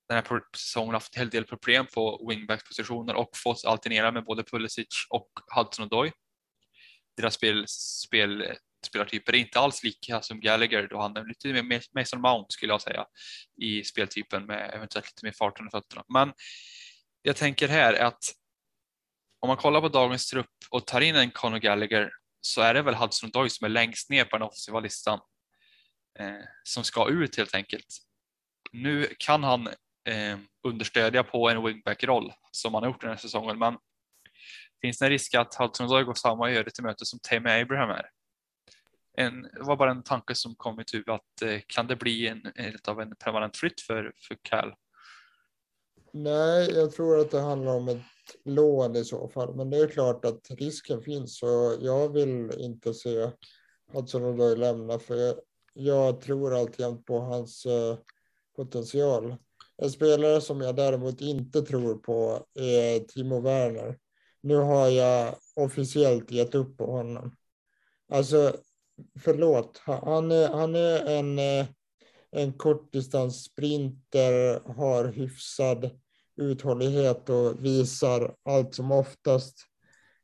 [0.09, 4.43] den här säsongen haft en hel del problem på wingback-positioner och fått alternera med både
[4.43, 6.11] Pulisic och Hudson Odoi.
[7.17, 8.55] Deras spel, spel,
[8.85, 12.73] spelartyper är inte alls lika som Gallagher då han är lite mer Mason Mount skulle
[12.73, 13.05] jag säga
[13.61, 16.03] i speltypen med eventuellt lite mer fart under fötterna.
[16.13, 16.33] Men
[17.21, 18.23] jag tänker här att
[19.39, 22.11] om man kollar på dagens trupp och tar in en Conor Gallagher
[22.41, 25.19] så är det väl Hudson Doyle som är längst ner på den offensiva listan
[26.19, 27.97] eh, som ska ut helt enkelt.
[28.71, 29.67] Nu kan han
[30.07, 33.77] eh, understödja på en wingback-roll som han har gjort den här säsongen, men
[34.81, 37.89] finns det en risk att Hudson Doyle går samma öde till möte som Tammy Abraham
[37.89, 38.09] är?
[39.17, 42.27] En, var bara en tanke som kom i mitt huvud att eh, kan det bli
[42.27, 44.73] en, en, av en permanent flytt för, för Cal?
[46.11, 48.01] Nej, jag tror att det handlar om ett
[48.45, 49.55] lån i så fall.
[49.55, 53.31] Men det är klart att risken finns och jag vill inte se
[53.93, 55.35] Hudson Odoi lämna för jag,
[55.73, 57.97] jag tror alltjämt på hans eh,
[58.55, 59.35] potential.
[59.77, 63.97] En spelare som jag däremot inte tror på är Timo Werner.
[64.41, 67.35] Nu har jag officiellt gett upp på honom.
[68.09, 68.55] Alltså,
[69.19, 71.65] förlåt, han är, han är en, eh,
[72.31, 75.89] en kortdistanssprinter, har hyfsad
[76.37, 79.57] uthållighet och visar allt som oftast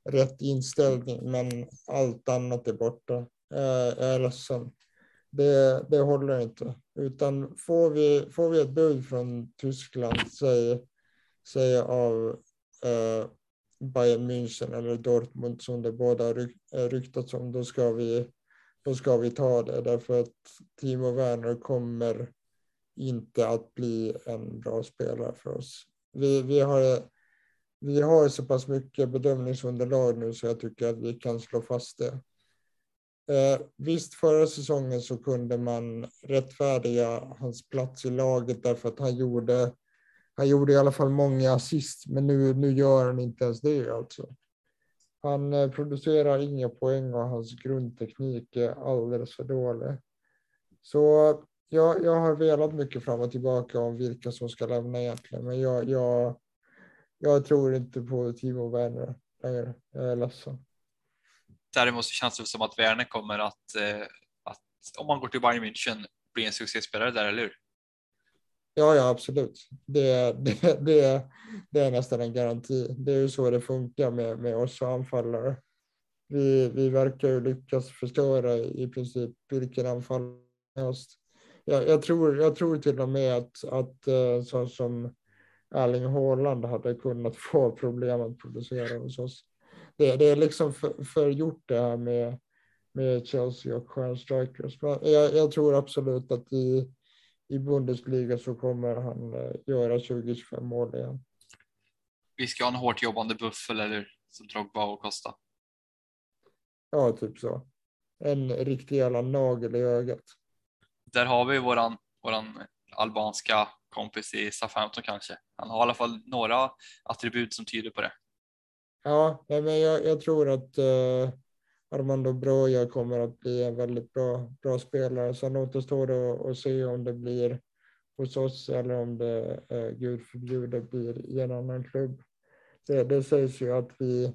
[0.10, 3.16] rätt inställning, men allt annat är borta.
[3.54, 4.72] Eh, jag är ledsen.
[5.30, 6.76] Det, det håller inte.
[6.96, 10.82] Utan får vi, får vi ett bud från Tyskland, säg,
[11.48, 12.30] säg av
[12.86, 13.28] eh,
[13.80, 18.28] Bayern München eller Dortmund som det båda eh, ryktats om, då ska, vi,
[18.82, 19.82] då ska vi ta det.
[19.82, 20.34] Därför att
[20.82, 22.32] Timo Werner kommer
[22.96, 25.86] inte att bli en bra spelare för oss.
[26.14, 27.04] Vi, vi, har,
[27.80, 31.98] vi har så pass mycket bedömningsunderlag nu så jag tycker att vi kan slå fast
[31.98, 32.20] det.
[33.36, 39.16] Eh, visst, förra säsongen så kunde man rättfärdiga hans plats i laget därför att han
[39.16, 39.72] gjorde,
[40.36, 43.90] han gjorde i alla fall många assist, men nu, nu gör han inte ens det
[43.90, 44.36] alltså.
[45.22, 49.98] Han eh, producerar inga poäng och hans grundteknik är alldeles för dålig.
[50.82, 51.00] Så
[51.70, 55.62] jag, jag har velat mycket fram och tillbaka om vilka som ska lämna egentligen, men
[55.62, 56.40] jag, jag,
[57.18, 59.74] jag tror inte på Timo Werner längre.
[59.92, 60.66] Jag är ledsen.
[61.74, 64.02] Däremot så känns det som att Werner kommer att, eh,
[64.44, 64.62] att
[65.00, 67.56] om man går till Bayern München, bli en succéspelare där, eller hur?
[68.74, 69.60] Ja, ja, absolut.
[69.86, 71.22] Det, det, det,
[71.70, 72.96] det är nästan en garanti.
[72.98, 75.56] Det är ju så det funkar med, med oss anfallare.
[76.28, 80.22] Vi, vi verkar ju lyckas förstöra i princip vilken anfall
[80.76, 81.12] helst.
[81.66, 85.16] Jag, jag, tror, jag tror till och med att, att eh, så som
[85.76, 89.46] Erling Haaland hade kunnat få problem att producera hos oss
[90.02, 92.40] det, det är liksom för, förgjort det här med,
[92.94, 94.82] med Chelsea och stjärnstrikers.
[94.82, 96.92] Men jag, jag tror absolut att i,
[97.52, 101.26] i Bundesliga så kommer han eh, göra 20-25 mål igen.
[102.36, 105.36] Vi ska ha en hårt jobbande buffel eller som Drogba och Costa.
[106.90, 107.68] Ja, typ så.
[108.24, 110.24] En riktig jävla nagel i ögat.
[111.06, 112.60] Där har vi våran, våran
[112.92, 115.38] albanska kompis i Southampton kanske.
[115.56, 116.72] Han har i alla fall några
[117.04, 118.12] attribut som tyder på det.
[119.04, 121.30] Ja, men jag, jag tror att uh,
[121.92, 125.34] Armando Broja kommer att bli en väldigt bra, bra spelare.
[125.34, 127.60] Sen återstår det att se om det blir
[128.18, 132.22] hos oss eller om det, eh, gud förbjude, blir i en annan klubb.
[132.88, 134.34] Det, det sägs ju att vi,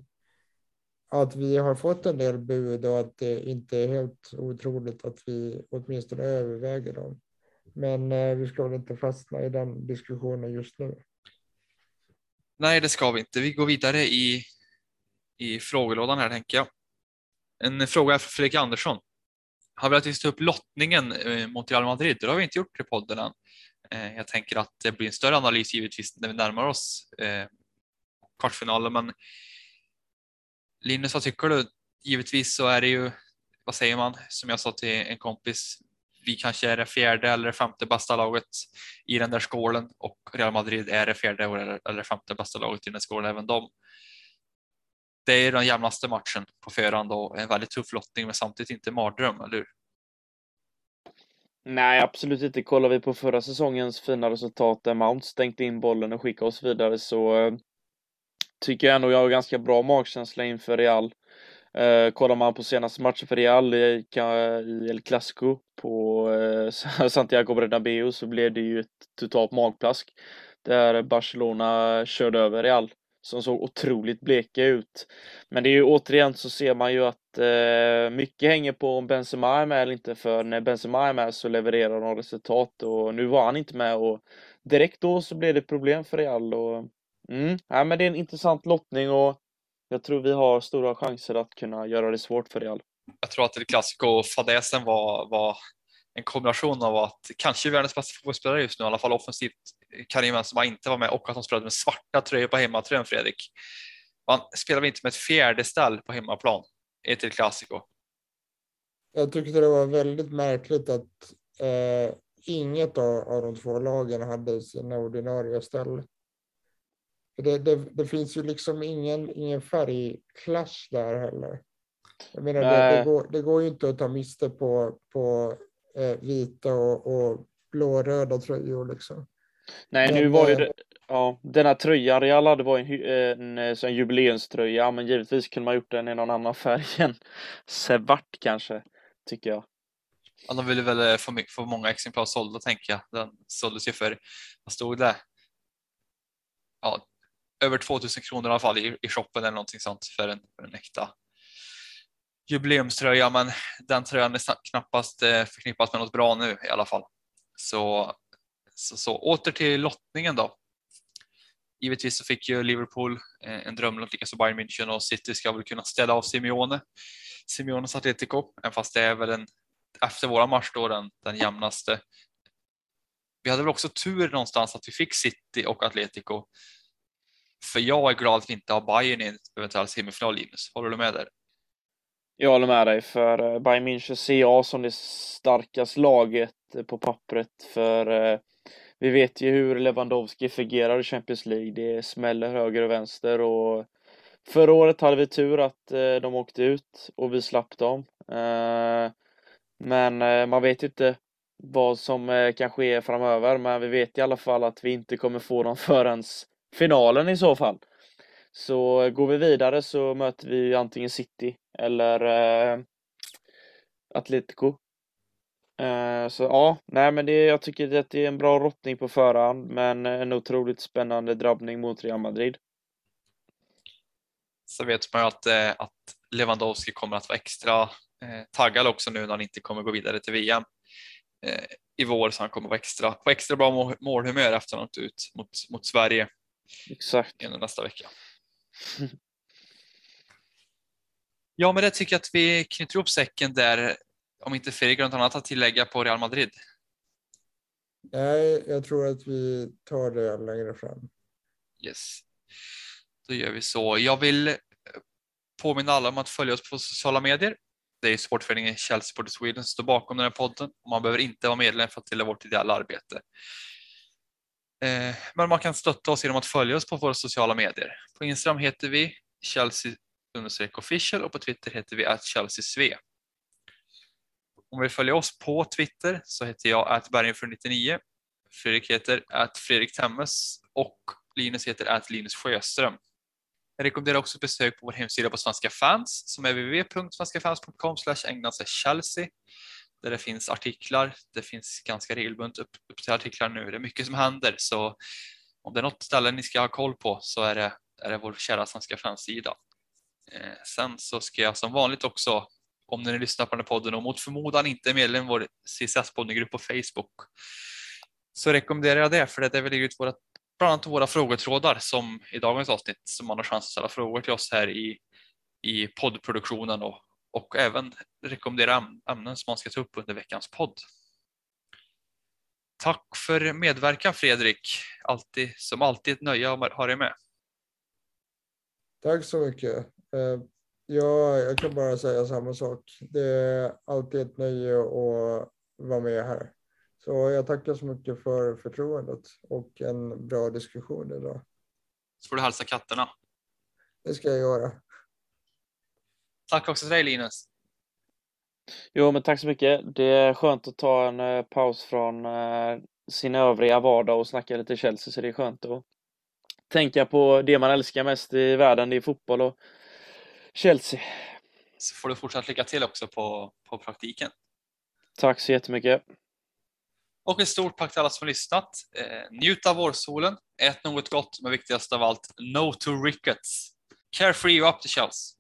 [1.09, 5.23] att vi har fått en del bud och att det inte är helt otroligt att
[5.27, 7.21] vi åtminstone överväger dem.
[7.73, 11.03] Men eh, vi ska väl inte fastna i den diskussionen just nu.
[12.59, 13.41] Nej, det ska vi inte.
[13.41, 14.43] Vi går vidare i
[15.39, 16.67] i frågelådan här tänker jag.
[17.65, 18.99] En fråga från Fredrik Andersson.
[19.75, 22.17] Har vi att ta upp lottningen eh, mot Real Madrid?
[22.21, 23.33] Det har vi inte gjort i podden än.
[23.91, 27.47] Eh, jag tänker att det blir en större analys givetvis när vi närmar oss eh,
[28.41, 29.13] kvartsfinalen, men
[30.81, 31.65] Linus, vad tycker du?
[32.05, 33.11] Givetvis så är det ju,
[33.65, 35.79] vad säger man, som jag sa till en kompis,
[36.27, 38.49] vi kanske är det fjärde eller femte bästa laget
[39.07, 41.45] i den där skålen och Real Madrid är det fjärde
[41.89, 43.69] eller femte bästa laget i den skålen, även de
[45.27, 48.91] det är den jämnaste matchen på förhand och en väldigt tuff lottning, men samtidigt inte
[48.91, 49.67] mardröm, eller hur?
[51.65, 52.63] Nej, absolut inte.
[52.63, 56.63] Kollar vi på förra säsongens fina resultat där Mount stängde in bollen och skickade oss
[56.63, 57.55] vidare så eh,
[58.65, 61.15] tycker jag ändå jag har ganska bra magkänsla inför Real.
[61.75, 64.07] Eh, kollar man på senaste matchen för Real i,
[64.67, 66.71] i El Clasico på eh,
[67.09, 68.87] Santiago Bernabéu så blev det ju ett
[69.21, 70.13] totalt magplask
[70.65, 72.91] där Barcelona körde över Real
[73.27, 75.07] som såg otroligt bleka ut.
[75.49, 79.07] Men det är ju återigen så ser man ju att eh, mycket hänger på om
[79.07, 82.83] Benzema är med eller inte, för när Benzema är med så levererar de resultat.
[82.83, 84.21] Och nu var han inte med och
[84.63, 86.55] direkt då så blev det problem för Real.
[86.55, 86.85] Och
[87.29, 89.11] mm, ja, men det är en intressant lottning.
[89.11, 89.37] Och
[89.89, 92.83] jag tror vi har stora chanser att kunna göra det svårt för Real.
[93.21, 95.57] Jag tror att det klassiska och fadäsen var, var
[96.15, 99.53] en kombination av att kanske världens bästa fotbollsspelare just nu, i alla fall offensivt,
[100.09, 103.53] Karim Benzema inte var med och att de spelade med svarta tröjor på hemmatröjan, Fredrik.
[104.27, 106.65] Man spelar inte med ett fjärde ställ på hemmaplan
[107.09, 107.81] i ett Clasico.
[109.13, 112.15] Jag tyckte det var väldigt märkligt att eh,
[112.47, 116.03] inget av, av de två lagen hade sina ordinarie ställ.
[117.37, 121.63] Det, det, det, finns ju liksom ingen, ingen färgklash där heller.
[122.33, 125.55] Jag menar, det, det, går, det går ju inte att ta miste på, på
[125.97, 129.27] eh, vita och, och blå-röda tröjor liksom.
[129.89, 130.73] Nej, Men, nu var ju det,
[131.09, 135.65] ja, den här tröjan Real hade var en, en, en, en jubileumströja, men givetvis kunde
[135.65, 137.15] man gjort den i någon annan färg än
[137.67, 138.83] svart kanske,
[139.31, 139.65] tycker jag.
[140.49, 143.01] Ja, de ville väl få, få många exemplar sålda tänker jag.
[143.13, 144.19] Den såldes ju för,
[144.65, 145.17] vad stod det?
[146.81, 147.07] Ja,
[147.65, 150.67] över 2000 kronor i alla fall i, i shoppen eller någonting sånt för en, för
[150.69, 151.11] en äkta
[152.51, 153.31] jubileumströja.
[153.31, 153.51] Men
[153.89, 157.03] den tröjan är knappast eh, förknippas med något bra nu i alla fall.
[157.57, 158.13] Så,
[158.79, 160.57] så, så åter till lottningen då.
[161.81, 163.13] Givetvis så fick ju Liverpool
[163.45, 166.81] eh, en drömlott, likaså alltså Bayern München och City ska väl kunna ställa av Simeone.
[167.47, 169.47] Simeones Atletico, även fast det är väl en
[170.03, 172.01] efter våra match då den, den jämnaste.
[173.43, 176.47] Vi hade väl också tur någonstans att vi fick City och Atletico.
[177.73, 180.71] För jag är glad att vi inte har Bayern i en eventuell semifinal, Linus.
[180.75, 181.29] Håller du med där?
[182.37, 186.55] Jag håller med dig, för eh, Bayern München ser jag som det starkaste laget
[186.87, 187.49] på pappret.
[187.75, 188.39] För eh,
[188.99, 191.71] vi vet ju hur Lewandowski fungerar i Champions League.
[191.71, 193.87] Det smäller höger och vänster och
[194.49, 198.05] förra året hade vi tur att eh, de åkte ut och vi slapp dem.
[198.29, 199.13] Eh,
[199.79, 201.17] men eh, man vet ju inte
[201.63, 205.39] vad som kan ske framöver, men vi vet i alla fall att vi inte kommer
[205.39, 206.23] få dem förrän
[206.75, 207.79] finalen i så fall.
[208.53, 212.85] Så går vi vidare så möter vi antingen City eller
[214.15, 214.77] Atletico.
[215.79, 219.09] Eh, så ja, nej men det, jag tycker att det är en bra rottning på
[219.09, 222.57] förhand, men en otroligt spännande drabbning mot Real Madrid.
[224.65, 225.93] Så vet man ju att, eh, att
[226.31, 230.21] Lewandowski kommer att vara extra eh, taggad också nu när han inte kommer gå vidare
[230.21, 230.63] till VM
[231.97, 234.99] i vår så han kommer vara extra, på extra bra målhumör efter att han åkt
[234.99, 236.29] ut mot, mot Sverige
[236.91, 237.43] Exakt.
[237.43, 238.09] igen nästa vecka.
[241.59, 243.97] Ja, men det tycker jag att vi knyter ihop säcken där.
[244.47, 246.51] Om inte Fredrik har något annat att tillägga på Real Madrid.
[248.13, 251.09] Nej, jag tror att vi tar det längre fram.
[251.87, 252.19] Yes,
[253.29, 253.99] då gör vi så.
[253.99, 254.57] Jag vill
[255.63, 257.57] påminna alla om att följa oss på sociala medier.
[258.03, 261.19] Det är sportföreningen Chelsea Sport Sweden som står bakom den här podden och man behöver
[261.19, 263.21] inte vara medlem för att till vårt ideella arbete.
[264.85, 267.93] Eh, men man kan stötta oss genom att följa oss på våra sociala medier.
[268.19, 269.93] På Instagram heter vi Chelsea
[270.75, 272.63] official och på Twitter heter vi Chelsea
[274.77, 277.99] om vi följer oss på Twitter så heter jag atbergenför99.
[278.63, 280.99] Fredrik heter att Fredrik Temmes och
[281.37, 282.95] Linus heter att Linus Sjöström.
[283.77, 287.97] Jag rekommenderar också besök på vår hemsida på Svenska fans som är www.svenskafans.com
[288.67, 289.29] Chelsea
[290.03, 291.15] där det finns artiklar.
[291.35, 293.71] Det finns ganska regelbundet upp, upp till artiklar nu.
[293.71, 294.97] Det är mycket som händer så
[295.63, 297.73] om det är något ställe ni ska ha koll på så är det,
[298.03, 299.55] är det vår kära Svenska fans-sida.
[300.33, 302.47] Eh, sen så ska jag som vanligt också
[302.87, 305.47] om ni lyssnar på den här podden och mot förmodan inte är medlem i vår
[305.65, 307.13] CSS-poddgrupp på Facebook
[308.33, 310.13] så rekommenderar jag det för det är väl ut våra
[310.59, 314.21] bland annat våra frågetrådar som i dagens avsnitt som man har chans att ställa frågor
[314.21, 314.99] till oss här i,
[315.63, 317.93] i poddproduktionen och, och även
[318.27, 320.75] rekommendera ämnen som man ska ta upp under veckans podd.
[322.83, 324.69] Tack för medverkan Fredrik.
[325.05, 327.15] Alltid, som alltid ett nöje att ha dig med.
[329.03, 329.77] Tack så mycket.
[329.77, 330.41] Eh,
[330.89, 332.99] Eh, ja, jag kan bara säga samma sak.
[333.01, 336.53] Det är alltid ett nöje att vara med här.
[337.05, 341.41] Så jag tackar så mycket för förtroendet och en bra diskussion idag.
[342.19, 343.09] Så får du hälsa katterna.
[344.05, 344.73] Det ska jag göra.
[346.51, 347.45] Tack också till dig Linus.
[348.93, 349.95] Jo, men tack så mycket.
[349.95, 352.81] Det är skönt att ta en uh, paus från uh,
[353.11, 355.85] sin övriga vardag och snacka lite Chelsea, så det är skönt att
[356.69, 359.59] tänka på det man älskar mest i världen, det är fotboll och
[360.57, 361.01] Chelsea.
[361.79, 364.31] Så får du fortsatt lycka till också på, på praktiken.
[365.19, 366.03] Tack så jättemycket.
[367.25, 368.71] Och ett stort tack till alla som lyssnat.
[368.97, 373.73] Eh, njut av vårsolen, ät något gott, men viktigast av allt, no to rickets.
[374.19, 375.36] Carefree och up to Chelsea.